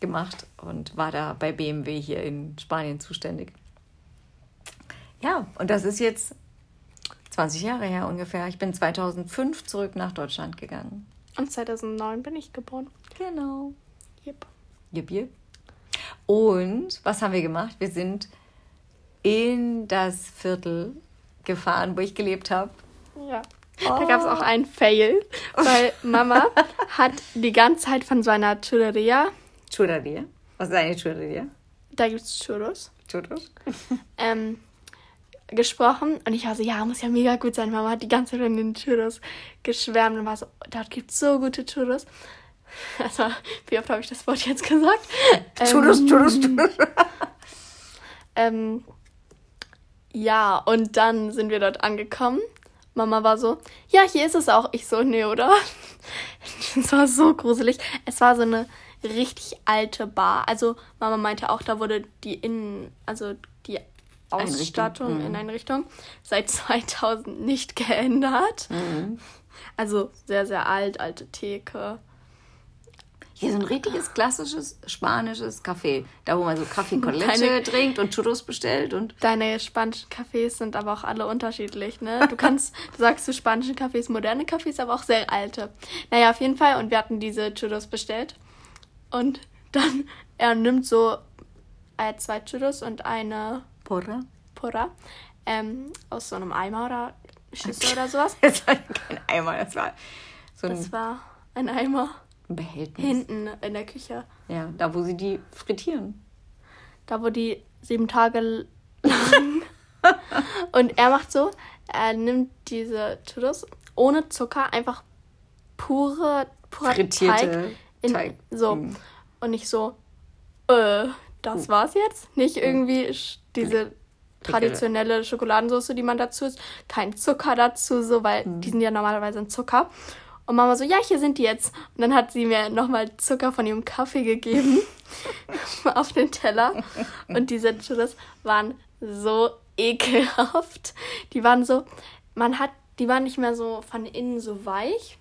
gemacht 0.00 0.46
und 0.56 0.96
war 0.96 1.12
da 1.12 1.34
bei 1.38 1.52
BMW 1.52 2.00
hier 2.00 2.22
in 2.22 2.56
Spanien 2.58 3.00
zuständig. 3.00 3.52
Ja, 5.22 5.46
und 5.58 5.68
das 5.68 5.84
ist 5.84 6.00
jetzt 6.00 6.34
20 7.30 7.62
Jahre 7.62 7.84
her 7.84 8.08
ungefähr. 8.08 8.48
Ich 8.48 8.58
bin 8.58 8.72
2005 8.72 9.64
zurück 9.64 9.96
nach 9.96 10.12
Deutschland 10.12 10.56
gegangen. 10.56 11.06
Und 11.36 11.52
2009 11.52 12.22
bin 12.22 12.36
ich 12.36 12.52
geboren. 12.52 12.88
Genau. 13.18 13.72
Yep. 14.26 14.46
Jip. 14.92 15.28
Und 16.26 17.00
was 17.02 17.22
haben 17.22 17.32
wir 17.32 17.42
gemacht? 17.42 17.76
Wir 17.78 17.88
sind 17.88 18.28
in 19.22 19.88
das 19.88 20.28
Viertel 20.30 20.96
gefahren, 21.44 21.96
wo 21.96 22.00
ich 22.00 22.14
gelebt 22.14 22.50
habe. 22.50 22.70
Ja. 23.28 23.42
Oh. 23.82 23.98
Da 23.98 24.04
gab 24.04 24.20
es 24.20 24.26
auch 24.26 24.40
einen 24.40 24.66
Fail, 24.66 25.24
weil 25.54 25.92
Mama 26.02 26.46
hat 26.90 27.12
die 27.34 27.52
ganze 27.52 27.86
Zeit 27.86 28.04
von 28.04 28.22
so 28.22 28.30
einer 28.30 28.60
Churreria. 28.60 29.28
Churreria? 29.74 30.24
Was 30.58 30.68
ist 30.68 30.74
eine 30.74 30.96
Churreria? 30.96 31.46
Da 31.92 32.08
gibt 32.08 32.20
es 32.20 32.38
Churros. 32.38 32.90
Churros? 33.08 33.50
ähm, 34.18 34.60
gesprochen 35.48 36.20
und 36.26 36.32
ich 36.34 36.46
war 36.46 36.54
so, 36.54 36.62
ja, 36.62 36.84
muss 36.84 37.00
ja 37.00 37.08
mega 37.08 37.36
gut 37.36 37.54
sein. 37.54 37.70
Mama 37.70 37.90
hat 37.90 38.02
die 38.02 38.08
ganze 38.08 38.32
Zeit 38.32 38.40
von 38.40 38.56
den 38.56 38.74
Churros 38.74 39.20
geschwärmt 39.62 40.18
und 40.18 40.26
war 40.26 40.36
so, 40.36 40.46
dort 40.70 40.90
gibt 40.90 41.10
es 41.10 41.18
so 41.18 41.38
gute 41.38 41.64
Churros. 41.64 42.06
Also, 42.98 43.24
wie 43.68 43.78
oft 43.78 43.88
habe 43.90 44.00
ich 44.00 44.08
das 44.08 44.26
Wort 44.26 44.46
jetzt 44.46 44.62
gesagt? 44.62 45.00
Churros, 45.64 46.04
Churros, 46.06 46.40
Churros. 46.40 46.70
ähm, 48.36 48.84
ja, 50.12 50.58
und 50.58 50.96
dann 50.96 51.30
sind 51.32 51.50
wir 51.50 51.60
dort 51.60 51.82
angekommen. 51.82 52.40
Mama 52.94 53.22
war 53.22 53.38
so, 53.38 53.58
ja, 53.88 54.02
hier 54.02 54.26
ist 54.26 54.34
es 54.34 54.48
auch. 54.48 54.68
Ich 54.72 54.86
so, 54.86 55.02
nee, 55.02 55.24
oder? 55.24 55.52
Es 56.76 56.90
war 56.92 57.06
so 57.06 57.34
gruselig. 57.34 57.78
Es 58.06 58.20
war 58.20 58.34
so 58.34 58.42
eine 58.42 58.66
richtig 59.04 59.58
alte 59.66 60.06
Bar. 60.06 60.48
Also 60.48 60.76
Mama 60.98 61.16
meinte 61.16 61.50
auch, 61.50 61.62
da 61.62 61.78
wurde 61.78 62.04
die 62.24 62.34
Innen, 62.34 62.92
also 63.06 63.34
die 63.66 63.78
Ausstattung 64.30 65.08
Einrichtung. 65.08 65.26
in 65.26 65.36
Einrichtung 65.36 65.84
seit 66.22 66.48
2000 66.50 67.40
nicht 67.40 67.76
geändert. 67.76 68.68
Mhm. 68.70 69.18
Also 69.76 70.10
sehr, 70.26 70.46
sehr 70.46 70.66
alt, 70.68 71.00
alte 71.00 71.26
Theke. 71.30 71.98
Hier 73.40 73.52
so 73.52 73.56
ein 73.56 73.64
richtiges 73.64 74.12
klassisches 74.12 74.78
spanisches 74.86 75.64
Café. 75.64 76.04
Da, 76.26 76.38
wo 76.38 76.44
man 76.44 76.58
so 76.58 76.66
Kaffee 76.66 77.00
con 77.00 77.14
Leche 77.14 77.62
trinkt 77.62 77.98
und 77.98 78.14
Churros 78.14 78.42
bestellt. 78.42 78.92
und 78.92 79.14
Deine 79.20 79.58
spanischen 79.58 80.10
Cafés 80.10 80.58
sind 80.58 80.76
aber 80.76 80.92
auch 80.92 81.04
alle 81.04 81.26
unterschiedlich, 81.26 82.02
ne? 82.02 82.28
Du 82.28 82.36
kannst, 82.36 82.74
du 82.94 82.98
sagst 82.98 83.24
zu 83.24 83.32
spanischen 83.32 83.76
Cafés 83.76 84.12
moderne 84.12 84.44
Cafés, 84.44 84.78
aber 84.78 84.92
auch 84.92 85.04
sehr 85.04 85.32
alte. 85.32 85.70
Naja, 86.10 86.28
auf 86.32 86.40
jeden 86.42 86.58
Fall. 86.58 86.78
Und 86.78 86.90
wir 86.90 86.98
hatten 86.98 87.18
diese 87.18 87.54
Churros 87.54 87.86
bestellt. 87.86 88.34
Und 89.10 89.40
dann, 89.72 90.06
er 90.36 90.54
nimmt 90.54 90.84
so 90.84 91.16
äh, 91.96 92.14
zwei 92.18 92.40
Churros 92.40 92.82
und 92.82 93.06
eine 93.06 93.64
Porra. 93.84 94.20
Porra. 94.54 94.90
Ähm, 95.46 95.94
aus 96.10 96.28
so 96.28 96.36
einem 96.36 96.52
Eimer 96.52 96.84
oder 96.84 97.14
Schüssel 97.54 97.92
oder 97.94 98.06
sowas. 98.06 98.36
Das 98.42 98.66
war 98.66 98.76
kein 98.76 99.20
Eimer, 99.28 99.64
das 99.64 99.74
war 99.74 99.94
so 100.54 100.66
ein... 100.66 100.76
Das 100.76 100.92
war 100.92 101.22
ein 101.54 101.70
Eimer. 101.70 102.10
Ein 102.50 102.56
Behältnis. 102.56 103.06
Hinten 103.06 103.48
in 103.60 103.72
der 103.74 103.86
Küche. 103.86 104.24
Ja, 104.48 104.68
da 104.76 104.92
wo 104.92 105.02
sie 105.02 105.16
die 105.16 105.40
frittieren. 105.52 106.20
Da, 107.06 107.22
wo 107.22 107.30
die 107.30 107.62
sieben 107.80 108.08
Tage 108.08 108.66
lang. 109.02 109.62
und 110.72 110.98
er 110.98 111.10
macht 111.10 111.30
so, 111.32 111.50
er 111.92 112.12
nimmt 112.12 112.50
diese 112.68 113.18
Churros 113.24 113.66
ohne 113.94 114.28
Zucker, 114.28 114.72
einfach 114.72 115.02
pure, 115.76 116.46
purer 116.70 116.92
Frittierte 116.92 117.50
Teig. 117.50 117.76
In, 118.02 118.12
Teig. 118.12 118.34
So. 118.50 118.76
Mhm. 118.76 118.96
Und 119.40 119.50
nicht 119.50 119.68
so, 119.68 119.94
äh, 120.68 121.06
das 121.42 121.68
war's 121.68 121.94
jetzt. 121.94 122.36
Nicht 122.36 122.56
irgendwie 122.56 123.08
sch- 123.08 123.38
diese 123.56 123.92
traditionelle 124.42 125.24
Schokoladensauce, 125.24 125.88
die 125.94 126.02
man 126.02 126.18
dazu 126.18 126.46
isst. 126.46 126.58
Kein 126.88 127.16
Zucker 127.16 127.54
dazu, 127.54 128.02
so, 128.02 128.22
weil 128.24 128.44
die 128.46 128.70
sind 128.70 128.80
ja 128.80 128.90
normalerweise 128.90 129.38
in 129.38 129.48
Zucker. 129.48 129.90
Und 130.46 130.56
Mama 130.56 130.76
so, 130.76 130.84
ja, 130.84 130.96
hier 131.06 131.18
sind 131.18 131.38
die 131.38 131.42
jetzt. 131.42 131.72
Und 131.94 132.02
dann 132.02 132.14
hat 132.14 132.32
sie 132.32 132.46
mir 132.46 132.70
nochmal 132.70 133.16
Zucker 133.16 133.52
von 133.52 133.66
ihrem 133.66 133.84
Kaffee 133.84 134.22
gegeben 134.22 134.78
auf 135.84 136.12
den 136.12 136.30
Teller. 136.30 136.82
Und 137.28 137.50
diese 137.50 137.76
Churros 137.78 138.16
waren 138.42 138.74
so 139.00 139.50
ekelhaft. 139.76 140.94
Die 141.32 141.44
waren 141.44 141.64
so, 141.64 141.84
man 142.34 142.58
hat, 142.58 142.70
die 142.98 143.08
waren 143.08 143.24
nicht 143.24 143.38
mehr 143.38 143.54
so 143.54 143.82
von 143.82 144.06
innen 144.06 144.40
so 144.40 144.64
weich. 144.64 145.18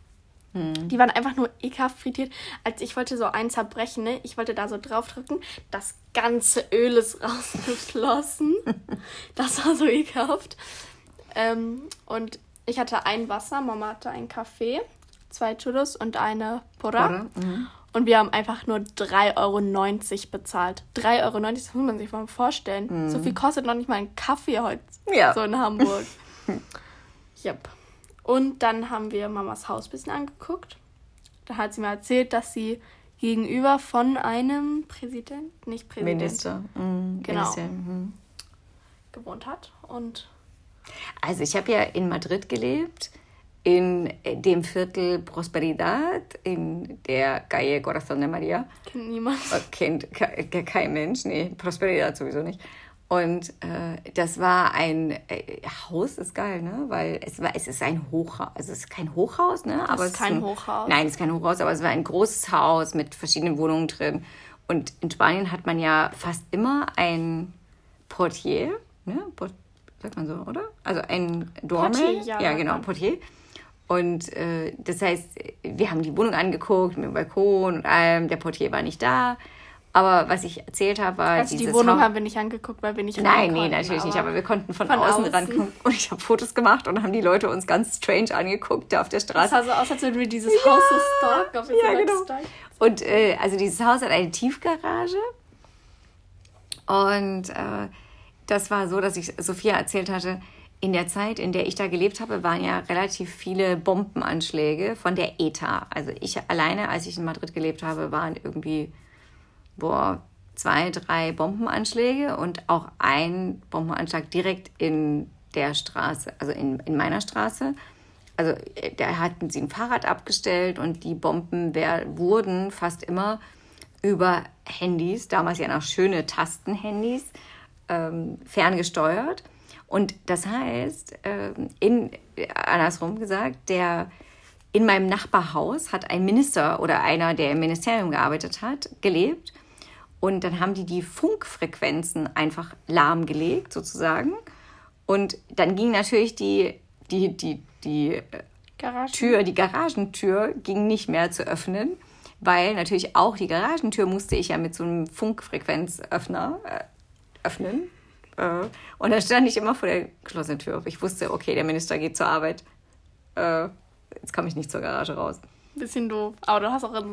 Die 0.54 0.98
waren 0.98 1.12
einfach 1.12 1.36
nur 1.36 1.52
ekelhaft 1.62 2.00
frittiert. 2.00 2.32
Als 2.64 2.82
ich 2.82 2.96
wollte 2.98 3.18
so 3.18 3.26
einen 3.26 3.52
zerbrechen, 3.52 4.04
ne? 4.04 4.20
ich 4.24 4.36
wollte 4.36 4.56
da 4.56 4.68
so 4.68 4.80
draufdrücken, 4.82 5.42
das 5.70 5.94
ganze 6.14 6.66
Öl 6.74 6.98
ist 6.98 7.22
rausgeflossen. 7.24 8.56
das 9.36 9.64
war 9.64 9.76
so 9.76 9.86
ekelhaft. 9.86 10.58
Ähm, 11.36 11.84
und 12.08 12.40
ich 12.66 12.80
hatte 12.80 13.06
ein 13.06 13.30
Wasser, 13.30 13.62
Mama 13.62 13.90
hatte 13.90 14.10
einen 14.10 14.28
Kaffee, 14.28 14.82
zwei 15.30 15.56
Churros 15.56 15.96
und 15.96 16.18
eine 16.18 16.62
Porra. 16.80 17.06
Oder? 17.06 17.26
Mhm. 17.36 17.68
Und 17.92 18.06
wir 18.06 18.20
haben 18.20 18.30
einfach 18.30 18.68
nur 18.68 18.78
3,90 18.78 19.38
Euro 19.38 19.60
bezahlt. 20.32 20.84
3,90 20.96 21.24
Euro, 21.24 21.40
das 21.40 21.74
muss 21.74 21.86
man 21.86 21.98
sich 21.98 22.12
mal 22.12 22.28
vorstellen. 22.28 23.10
So 23.10 23.20
viel 23.20 23.34
kostet 23.34 23.66
noch 23.66 23.74
nicht 23.74 23.90
mal 23.90 23.96
ein 23.96 24.16
Kaffee 24.16 24.60
heute 24.60 24.84
Ja. 25.12 25.34
so 25.34 25.42
in 25.42 25.58
Hamburg. 25.58 26.06
yep. 27.44 27.68
Und 28.24 28.60
dann 28.62 28.92
haben 28.92 29.12
wir 29.12 29.28
Mamas 29.28 29.68
Haus 29.70 29.88
ein 29.88 29.92
bisschen 29.92 30.12
angeguckt. 30.14 30.78
Da 31.46 31.58
hat 31.58 31.74
sie 31.74 31.82
mir 31.82 31.88
erzählt, 31.88 32.32
dass 32.32 32.54
sie 32.54 32.80
gegenüber 33.20 33.80
von 33.80 34.18
einem 34.18 34.86
Präsident, 34.88 35.66
nicht 35.66 35.90
Präsident, 35.90 36.20
Minister. 36.20 36.64
Mhm. 36.76 37.24
Genau. 37.24 37.42
Minister, 37.42 37.64
mhm. 37.64 38.14
gewohnt 39.12 39.48
hat. 39.48 39.72
Und 39.82 40.28
Also 41.22 41.42
ich 41.42 41.56
habe 41.56 41.72
ja 41.72 41.82
in 41.82 42.08
Madrid 42.08 42.50
gelebt, 42.50 43.10
in 43.64 44.12
dem 44.26 44.64
Viertel 44.64 45.20
Prosperidad, 45.20 46.22
in 46.44 47.00
der 47.08 47.42
Calle 47.42 47.82
Corazón 47.82 48.20
de 48.22 48.28
María. 48.28 48.66
kennt 48.86 49.10
niemand. 49.10 49.38
Äh, 49.52 49.60
Kennt 49.72 50.14
ke- 50.14 50.46
ke- 50.50 50.64
kein 50.64 50.94
Mensch, 50.94 51.26
nee, 51.26 51.52
Prosperidad 51.58 52.16
sowieso 52.18 52.42
nicht. 52.42 52.60
Und 53.10 53.50
äh, 53.62 53.98
das 54.14 54.40
war 54.40 54.74
ein 54.76 55.12
äh, 55.30 55.62
Haus, 55.90 56.18
ist 56.20 56.36
geil, 56.36 56.62
ne? 56.62 56.86
Weil 56.90 57.20
es 57.26 57.42
war, 57.42 57.52
es 57.56 57.68
ist 57.68 57.82
ein 57.82 58.06
Hochhaus, 58.12 58.50
also 58.54 58.72
es 58.72 58.80
ist 58.80 58.90
kein 58.92 59.16
Hochhaus, 59.16 59.66
ne? 59.66 59.90
Aber 59.90 60.06
ist 60.06 60.14
es 60.14 60.18
kein 60.20 60.34
ein, 60.38 60.44
Hochhaus. 60.44 60.88
Nein, 60.88 61.08
es 61.08 61.14
ist 61.14 61.18
kein 61.18 61.34
Hochhaus, 61.34 61.60
aber 61.60 61.72
es 61.72 61.82
war 61.82 61.90
ein 61.90 62.04
großes 62.04 62.52
Haus 62.52 62.94
mit 62.94 63.16
verschiedenen 63.16 63.58
Wohnungen 63.58 63.88
drin. 63.88 64.24
Und 64.68 64.94
in 65.02 65.10
Spanien 65.10 65.52
hat 65.52 65.66
man 65.66 65.80
ja 65.80 66.12
fast 66.16 66.44
immer 66.52 66.86
ein 66.98 67.52
Portier, 68.08 68.74
ne? 69.06 69.20
Port, 69.36 69.54
sagt 70.02 70.16
man 70.16 70.28
so, 70.28 70.34
oder? 70.48 70.62
Also 70.84 71.02
ein 71.08 71.52
Dormel. 71.64 71.92
Portier, 72.00 72.22
ja, 72.22 72.42
ja 72.42 72.54
genau. 72.54 72.78
Portier. 72.80 73.18
Und 73.90 74.32
äh, 74.38 74.72
das 74.78 75.02
heißt, 75.02 75.30
wir 75.64 75.90
haben 75.92 76.02
die 76.04 76.16
Wohnung 76.16 76.34
angeguckt 76.36 76.96
mit 76.96 77.06
dem 77.08 77.14
Balkon 77.16 77.74
und 77.78 77.86
allem. 77.86 78.28
Der 78.30 78.38
Portier 78.38 78.72
war 78.72 78.82
nicht 78.84 79.02
da. 79.02 79.36
Aber 79.92 80.30
was 80.30 80.44
ich 80.44 80.60
erzählt 80.68 81.00
habe, 81.00 81.18
war 81.18 81.30
Also 81.30 81.58
die 81.58 81.74
Wohnung 81.74 81.96
Haus- 81.96 82.04
haben 82.04 82.14
wir 82.14 82.22
nicht 82.22 82.38
angeguckt, 82.38 82.84
weil 82.84 82.96
wir 82.96 83.04
nicht 83.04 83.20
Nein, 83.20 83.52
nee, 83.52 83.62
konnten, 83.62 83.72
natürlich 83.72 84.04
nicht. 84.04 84.16
Aber 84.18 84.36
wir 84.36 84.44
konnten 84.44 84.72
von, 84.76 84.86
von 84.86 85.00
außen, 85.00 85.24
außen. 85.24 85.34
rangucken. 85.34 85.74
Und 85.84 85.94
ich 85.96 86.12
habe 86.12 86.22
Fotos 86.22 86.54
gemacht 86.54 86.88
und 86.88 87.02
haben 87.02 87.12
die 87.12 87.22
Leute 87.22 87.50
uns 87.50 87.66
ganz 87.66 87.98
strange 87.98 88.32
angeguckt 88.36 88.94
da 88.94 89.02
auf 89.02 89.10
der 89.10 89.20
Das 89.20 89.28
Straße. 89.28 89.50
sah 89.50 89.64
so 89.64 89.72
aus, 89.72 89.92
als 89.92 90.02
würden 90.04 90.20
wir 90.20 90.30
dieses 90.30 90.54
Haus 90.64 90.82
so 90.88 90.96
stalken. 91.18 91.54
Wir 91.70 91.76
so 91.76 91.84
ja, 91.84 92.00
genau. 92.00 92.24
stalken. 92.24 92.48
Und 92.78 93.02
äh, 93.02 93.36
also 93.42 93.58
dieses 93.58 93.80
Haus 93.84 94.04
hat 94.04 94.12
eine 94.12 94.30
Tiefgarage. 94.30 95.18
Und 96.86 97.50
äh, 97.50 97.88
das 98.46 98.70
war 98.70 98.88
so, 98.88 99.02
dass 99.02 99.18
ich 99.18 99.34
Sophia 99.40 99.74
erzählt 99.76 100.10
hatte, 100.12 100.40
in 100.82 100.94
der 100.94 101.08
Zeit, 101.08 101.40
in 101.40 101.52
der 101.52 101.68
ich 101.68 101.76
da 101.76 101.88
gelebt 101.88 102.22
habe, 102.22 102.44
waren 102.44 102.64
ja 102.64 102.80
relativ 102.80 103.34
viele 103.34 103.76
Bombenanschläge 103.76 104.96
von 104.96 105.16
der 105.16 105.40
ETA. 105.40 105.88
Also 105.90 106.12
ich 106.22 106.40
alleine, 106.48 106.90
als 106.90 107.06
ich 107.06 107.18
in 107.18 107.26
Madrid 107.26 107.54
gelebt 107.54 107.84
habe, 107.84 108.12
waren 108.12 108.36
irgendwie 108.42 108.92
boah, 109.76 110.22
zwei, 110.56 110.90
drei 110.90 111.32
Bombenanschläge 111.32 112.38
und 112.38 112.64
auch 112.68 112.90
ein 112.98 113.62
Bombenanschlag 113.70 114.30
direkt 114.32 114.72
in 114.78 115.30
der 115.56 115.74
Straße, 115.74 116.34
also 116.40 116.54
in, 116.54 116.80
in 116.80 116.96
meiner 116.96 117.22
Straße. 117.22 117.76
Also 118.38 118.52
äh, 118.76 118.94
da 118.96 119.18
hatten 119.18 119.50
sie 119.50 119.62
ein 119.62 119.70
Fahrrad 119.70 120.06
abgestellt 120.06 120.80
und 120.80 121.04
die 121.04 121.16
Bomben 121.16 121.76
wer, 121.76 122.18
wurden 122.18 122.72
fast 122.72 123.04
immer 123.04 123.40
über 124.02 124.44
Handys, 124.66 125.28
damals 125.28 125.58
ja 125.60 125.68
noch 125.68 125.82
schöne 125.82 126.26
Tastenhandys, 126.26 127.26
ähm, 127.90 128.38
ferngesteuert. 128.46 129.44
Und 129.90 130.14
das 130.28 130.46
heißt, 130.46 131.16
ähm, 131.24 131.70
in, 131.80 132.12
andersrum 132.54 133.20
gesagt, 133.20 133.70
der 133.70 134.10
in 134.72 134.86
meinem 134.86 135.08
Nachbarhaus 135.08 135.92
hat 135.92 136.12
ein 136.12 136.24
Minister 136.26 136.80
oder 136.80 137.02
einer, 137.02 137.34
der 137.34 137.52
im 137.52 137.60
Ministerium 137.60 138.12
gearbeitet 138.12 138.62
hat, 138.62 138.90
gelebt. 139.02 139.52
Und 140.20 140.44
dann 140.44 140.60
haben 140.60 140.76
die 140.76 140.86
die 140.86 141.02
Funkfrequenzen 141.02 142.36
einfach 142.36 142.76
lahmgelegt, 142.88 143.74
sozusagen. 143.74 144.34
Und 145.08 145.40
dann 145.50 145.76
ging 145.76 145.90
natürlich 145.90 146.36
die, 146.36 146.76
die, 147.10 147.36
die, 147.36 147.64
die 147.84 148.14
äh, 148.14 148.24
Garage. 148.78 149.14
Tür, 149.14 149.44
die 149.44 149.56
Garagentür 149.56 150.54
ging 150.54 150.86
nicht 150.86 151.10
mehr 151.10 151.32
zu 151.32 151.48
öffnen, 151.48 151.98
weil 152.42 152.76
natürlich 152.76 153.16
auch 153.16 153.38
die 153.38 153.48
Garagentür 153.48 154.06
musste 154.06 154.36
ich 154.36 154.50
ja 154.50 154.60
mit 154.60 154.76
so 154.76 154.84
einem 154.84 155.08
Funkfrequenzöffner 155.08 156.60
äh, 156.64 156.80
öffnen. 157.44 157.90
Äh, 158.40 158.68
und 158.98 159.12
dann 159.12 159.22
stand 159.22 159.48
ich 159.48 159.58
immer 159.58 159.76
vor 159.76 159.88
der 159.90 160.08
geschlossenen 160.24 160.60
Tür. 160.60 160.82
Ich 160.86 161.02
wusste, 161.02 161.32
okay, 161.32 161.56
der 161.56 161.64
Minister 161.64 161.98
geht 161.98 162.16
zur 162.18 162.28
Arbeit. 162.28 162.64
Äh, 163.36 163.68
jetzt 164.22 164.34
komme 164.34 164.48
ich 164.48 164.56
nicht 164.56 164.72
zur 164.72 164.82
Garage 164.82 165.14
raus. 165.14 165.40
Bisschen 165.76 166.10
doof. 166.10 166.34
Aber 166.46 166.60
du 166.62 166.72
hast 166.72 166.84
auch 166.84 167.04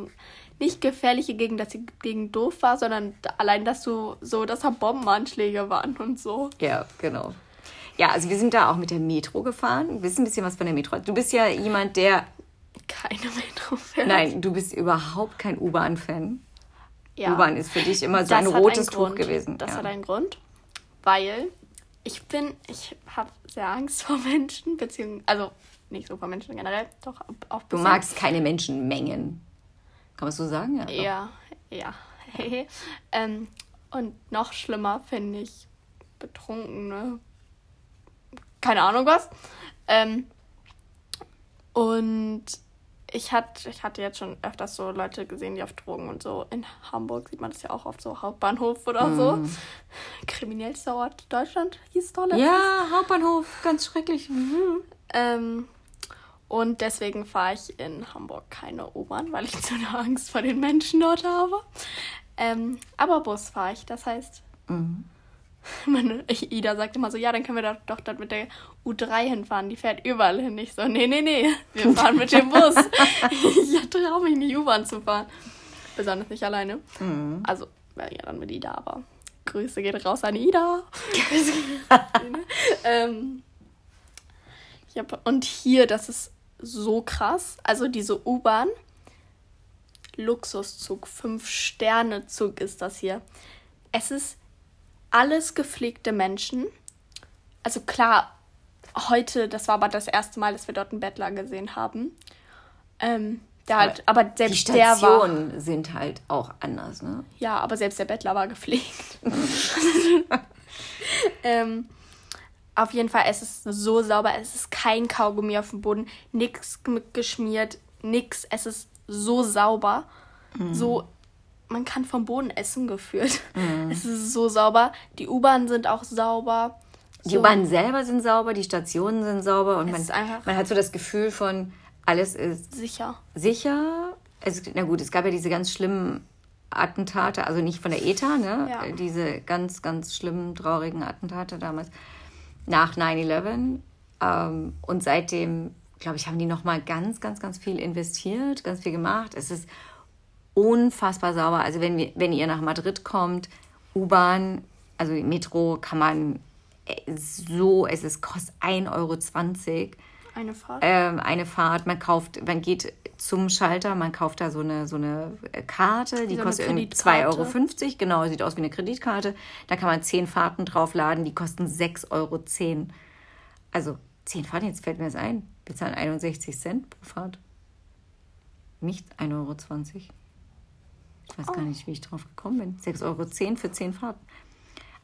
nicht 0.59 0.81
gefährliche 0.81 1.35
Gegend, 1.35 1.61
dass 1.61 1.69
die 1.69 1.85
Gegend 2.03 2.35
doof 2.35 2.63
war, 2.63 2.77
sondern 2.79 3.15
allein, 3.39 3.65
dass 3.65 3.83
du 3.83 4.17
so, 4.21 4.45
dass 4.47 4.61
da 4.61 4.71
Bombenanschläge 4.71 5.69
waren 5.69 5.97
und 5.97 6.19
so. 6.19 6.51
Ja, 6.61 6.87
genau. 6.99 7.35
Ja, 7.99 8.11
also 8.11 8.29
wir 8.29 8.39
sind 8.39 8.55
da 8.55 8.71
auch 8.71 8.77
mit 8.77 8.91
der 8.91 8.99
Metro 8.99 9.43
gefahren. 9.43 10.03
Wissen 10.03 10.23
ein 10.23 10.25
bisschen 10.25 10.45
was 10.45 10.57
von 10.57 10.67
der 10.67 10.75
Metro. 10.75 10.99
Du 10.99 11.15
bist 11.15 11.33
ja 11.33 11.47
jemand, 11.49 11.97
der. 11.97 12.25
Keine 12.89 13.21
Metro 13.35 13.77
fährt. 13.77 14.07
Nein, 14.07 14.41
du 14.41 14.53
bist 14.53 14.73
überhaupt 14.75 15.39
kein 15.39 15.59
U-Bahn-Fan. 15.59 16.41
ja. 17.17 17.33
U-Bahn 17.35 17.57
ist 17.57 17.71
für 17.71 17.81
dich 17.81 18.03
immer 18.03 18.25
so 18.25 18.31
Das 18.31 18.39
ein 18.39 18.47
rotes 18.47 18.87
Tuch 18.87 19.07
Grund. 19.07 19.17
gewesen. 19.17 19.59
Das 19.59 19.71
ja. 19.71 19.77
hat 19.79 19.87
einen 19.87 20.03
Grund, 20.03 20.39
weil 21.07 21.53
ich 22.03 22.25
bin, 22.25 22.55
ich 22.67 22.97
habe 23.07 23.31
sehr 23.49 23.69
Angst 23.69 24.03
vor 24.03 24.19
Menschen, 24.19 24.77
beziehungsweise, 24.77 25.23
also 25.27 25.53
nicht 25.89 26.09
so 26.09 26.17
vor 26.17 26.27
Menschen 26.27 26.57
generell, 26.57 26.87
doch 27.05 27.21
auch 27.49 27.63
Du 27.69 27.79
magst 27.79 28.17
keine 28.17 28.41
Menschenmengen. 28.41 29.41
Kann 30.17 30.27
man 30.27 30.33
so 30.33 30.49
sagen? 30.49 30.85
Ja. 30.89 31.31
Ja, 31.71 31.71
ja. 31.71 31.95
ähm, 33.13 33.47
und 33.93 34.15
noch 34.33 34.53
schlimmer 34.53 35.01
finde 35.09 35.41
ich 35.41 35.69
Betrunkene. 36.19 37.21
Keine 38.61 38.83
Ahnung 38.83 39.07
was. 39.07 39.31
Ähm, 39.87 40.27
und 41.73 42.47
ich, 43.13 43.33
hat, 43.33 43.67
ich 43.67 43.83
hatte 43.83 44.03
jetzt 44.03 44.19
schon 44.19 44.37
öfters 44.43 44.77
so 44.77 44.91
Leute 44.91 45.27
gesehen, 45.27 45.55
die 45.55 45.63
auf 45.63 45.73
Drogen 45.75 46.09
und 46.09 46.23
so. 46.23 46.47
In 46.51 46.65
Hamburg 46.91 47.29
sieht 47.29 47.41
man 47.41 47.51
das 47.51 47.63
ja 47.63 47.71
auch 47.71 47.87
oft 47.87 48.01
so 48.01 48.21
Hauptbahnhof 48.21 48.87
oder 48.87 49.15
so. 49.15 49.39
Kriminellster 50.27 50.97
Ort 50.97 51.27
Deutschland 51.29 51.79
hieß 51.93 52.13
doch 52.13 52.25
letztens. 52.27 52.43
Ja, 52.47 52.87
Hauptbahnhof, 52.91 53.47
ganz 53.63 53.87
schrecklich. 53.87 54.29
Mhm. 54.29 54.81
Ähm, 55.15 55.69
und 56.49 56.81
deswegen 56.81 57.27
fahre 57.27 57.55
ich 57.55 57.79
in 57.79 58.13
Hamburg 58.15 58.51
keine 58.51 58.91
U-Bahn, 58.91 59.33
weil 59.33 59.45
ich 59.45 59.53
zu 59.63 59.75
eine 59.75 59.97
Angst 59.97 60.31
vor 60.31 60.43
den 60.43 60.61
Menschen 60.61 61.01
dort 61.01 61.25
habe. 61.25 61.61
Ähm, 62.37 62.79
aber 62.97 63.21
Bus 63.21 63.51
fahre 63.51 63.73
ich. 63.73 63.87
Das 63.87 64.05
heißt, 64.07 64.43
Mhm. 64.69 65.05
meine 65.87 66.25
ich, 66.29 66.53
Ida 66.53 66.77
sagt 66.77 66.97
immer 66.97 67.11
so, 67.11 67.17
ja, 67.17 67.33
dann 67.33 67.43
können 67.43 67.57
wir 67.57 67.75
doch, 67.75 67.81
doch 67.87 68.01
dort 68.01 68.19
mit 68.19 68.31
der 68.31 68.49
U3 68.85 69.29
hinfahren. 69.29 69.69
Die 69.69 69.77
fährt 69.77 70.07
überall 70.07 70.41
hin. 70.41 70.57
Ich 70.59 70.75
so, 70.75 70.87
nee, 70.87 71.07
nee, 71.07 71.23
nee, 71.23 71.49
wir 71.75 71.93
fahren 71.93 72.17
mit 72.17 72.33
dem 72.33 72.49
Bus. 72.49 72.75
ich 73.31 73.91
traue 73.91 74.23
mich 74.23 74.37
nicht, 74.37 74.57
U-Bahn 74.57 74.87
zu 74.87 75.01
fahren. 75.01 75.27
Besonders 75.97 76.29
nicht 76.29 76.43
alleine. 76.43 76.79
Mhm. 77.01 77.43
Also, 77.47 77.67
ja, 77.97 78.23
dann 78.23 78.39
mit 78.39 78.51
Ida, 78.51 78.73
aber 78.73 79.03
Grüße 79.47 79.83
geht 79.83 80.05
raus 80.05 80.25
an 80.25 80.37
Ida. 80.37 80.83
ähm, 82.85 83.43
ja, 84.95 85.05
und 85.25 85.45
hier, 85.45 85.87
das 85.87 86.09
ist 86.09 86.33
so 86.59 87.03
krass. 87.03 87.57
Also 87.63 87.89
diese 87.89 88.27
U-Bahn 88.27 88.69
Luxuszug, 90.17 91.07
Fünf-Sterne-Zug 91.07 92.61
ist 92.61 92.83
das 92.83 92.99
hier. 92.99 93.21
Es 93.93 94.11
ist 94.11 94.39
alles 95.11 95.55
gepflegte 95.55 96.13
Menschen. 96.13 96.67
Also 97.63 97.81
klar, 97.81 98.37
heute, 99.09 99.49
das 99.49 99.69
war 99.69 99.77
aber 99.77 99.89
das 99.89 100.09
erste 100.09 100.41
Mal, 100.41 100.53
dass 100.53 100.67
wir 100.67 100.75
dort 100.75 100.93
einen 100.93 101.01
Bettler 101.01 101.31
gesehen 101.31 101.77
haben. 101.77 102.17
Ähm, 102.99 103.41
der 103.69 103.79
halt, 103.79 104.03
aber 104.07 104.31
selbst 104.37 104.69
die 104.69 104.73
der 104.73 105.01
war. 105.03 105.61
Sind 105.61 105.93
halt 105.93 106.21
auch 106.29 106.51
anders, 106.61 107.03
ne? 107.03 107.25
Ja, 107.39 107.59
aber 107.59 107.77
selbst 107.77 107.99
der 107.99 108.05
Bettler 108.05 108.35
war 108.35 108.47
gepflegt. 108.47 109.19
ähm, 111.43 111.89
auf 112.77 112.93
jeden 112.93 113.09
Fall, 113.09 113.25
es 113.27 113.43
ist 113.43 113.65
so 113.65 114.03
sauber. 114.03 114.33
Es 114.39 114.55
ist 114.55 114.71
kein 114.71 115.09
Kaugummi 115.09 115.59
auf 115.59 115.71
dem 115.71 115.81
Boden, 115.81 116.07
nichts 116.31 116.81
geschmiert, 117.13 117.79
nix. 118.03 118.47
Es 118.51 118.67
ist 118.67 118.89
so 119.09 119.43
sauber. 119.43 120.05
So, 120.73 121.07
man 121.69 121.85
kann 121.85 122.05
vom 122.05 122.25
Boden 122.25 122.51
essen 122.51 122.87
gefühlt. 122.87 123.41
Es 123.91 124.05
ist 124.05 124.33
so 124.33 124.49
sauber. 124.49 124.93
Die 125.19 125.29
U-Bahnen 125.29 125.69
sind 125.69 125.87
auch 125.87 126.05
sauber. 126.05 126.79
Die 127.25 127.31
So- 127.31 127.39
U-Bahnen 127.41 127.67
selber 127.67 128.05
sind 128.05 128.23
sauber, 128.23 128.55
die 128.55 128.63
Stationen 128.65 129.23
sind 129.25 129.43
sauber 129.43 129.79
und 129.79 129.91
man, 129.91 130.01
ist 130.01 130.11
einfach- 130.13 130.47
man 130.47 130.57
hat 130.57 130.69
so 130.69 130.75
das 130.75 130.93
Gefühl 130.93 131.31
von, 131.31 131.73
alles 132.05 132.35
ist 132.37 132.75
Sicher. 132.75 133.17
sicher. 133.35 134.15
Es, 134.41 134.63
na 134.75 134.83
gut, 134.83 135.01
es 135.01 135.11
gab 135.11 135.25
ja 135.25 135.31
diese 135.33 135.49
ganz 135.51 135.73
schlimmen 135.73 136.25
Attentate, 136.71 137.47
also 137.47 137.61
nicht 137.63 137.81
von 137.81 137.91
der 137.91 138.05
ETA, 138.05 138.37
ne? 138.39 138.69
Ja. 138.71 138.93
Diese 138.93 139.41
ganz, 139.41 139.83
ganz 139.83 140.15
schlimmen, 140.15 140.55
traurigen 140.55 141.03
Attentate 141.03 141.59
damals 141.59 141.89
nach 142.67 142.97
9-11. 142.97 143.81
Ähm, 144.21 144.75
und 144.83 145.03
seitdem, 145.03 145.75
glaube 145.99 146.17
ich, 146.17 146.27
haben 146.29 146.39
die 146.39 146.47
nochmal 146.47 146.81
ganz, 146.81 147.21
ganz, 147.21 147.41
ganz 147.41 147.59
viel 147.59 147.79
investiert, 147.79 148.63
ganz 148.63 148.81
viel 148.83 148.93
gemacht. 148.93 149.35
Es 149.35 149.51
ist 149.51 149.69
unfassbar 150.57 151.35
sauber. 151.35 151.61
Also 151.61 151.81
wenn, 151.81 151.99
wir, 151.99 152.13
wenn 152.15 152.33
ihr 152.33 152.47
nach 152.47 152.63
Madrid 152.63 153.05
kommt, 153.05 153.49
U-Bahn, 153.95 154.65
also 154.97 155.13
Metro, 155.13 155.77
kann 155.79 155.99
man 155.99 156.41
äh, 156.87 157.15
so, 157.15 157.87
es 157.87 158.03
ist, 158.03 158.23
kostet 158.23 158.55
1,20 158.63 158.93
Euro 158.93 159.19
Eine 160.35 160.55
Fahrt. 160.55 160.83
ähm, 160.83 161.21
eine 161.21 161.45
Fahrt, 161.45 161.87
man 161.87 161.99
kauft, 161.99 162.45
man 162.47 162.63
geht 162.63 162.93
zum 163.19 163.51
Schalter, 163.51 163.95
man 163.95 164.13
kauft 164.13 164.41
da 164.41 164.51
so 164.51 164.61
eine, 164.61 164.89
so 164.89 164.97
eine 164.97 165.37
äh, 165.53 165.63
Karte, 165.63 166.27
die 166.27 166.37
So 166.37 166.43
kostet 166.43 166.67
irgendwie 166.67 166.89
Kreditkarte. 166.89 167.43
2,50 167.43 167.83
Euro, 167.85 167.95
genau, 167.99 168.27
sieht 168.27 168.43
aus 168.43 168.57
wie 168.57 168.61
eine 168.61 168.71
Kreditkarte. 168.71 169.35
Da 169.67 169.77
kann 169.77 169.89
man 169.89 170.03
10 170.03 170.27
Fahrten 170.27 170.65
draufladen, 170.65 171.27
die 171.27 171.35
kosten 171.35 171.67
6,10 171.67 172.11
Euro. 172.11 172.43
Also 173.73 173.99
10 174.25 174.45
Fahrten, 174.47 174.67
jetzt 174.67 174.85
fällt 174.85 174.99
mir 174.99 175.05
das 175.05 175.17
ein, 175.17 175.47
wir 175.67 175.77
zahlen 175.77 175.95
61 175.95 176.59
Cent 176.59 176.89
pro 176.89 177.05
Fahrt. 177.05 177.39
Nicht 178.81 179.05
1,20 179.19 179.35
Euro. 179.35 179.55
Ich 181.31 181.39
weiß 181.39 181.47
gar 181.47 181.63
nicht, 181.63 181.87
wie 181.87 181.93
ich 181.93 182.01
drauf 182.01 182.25
gekommen 182.25 182.59
bin. 182.59 182.95
6,10 182.95 183.03
Euro 183.05 183.57
für 183.57 183.73
10 183.73 183.93
Fahrten. 183.93 184.25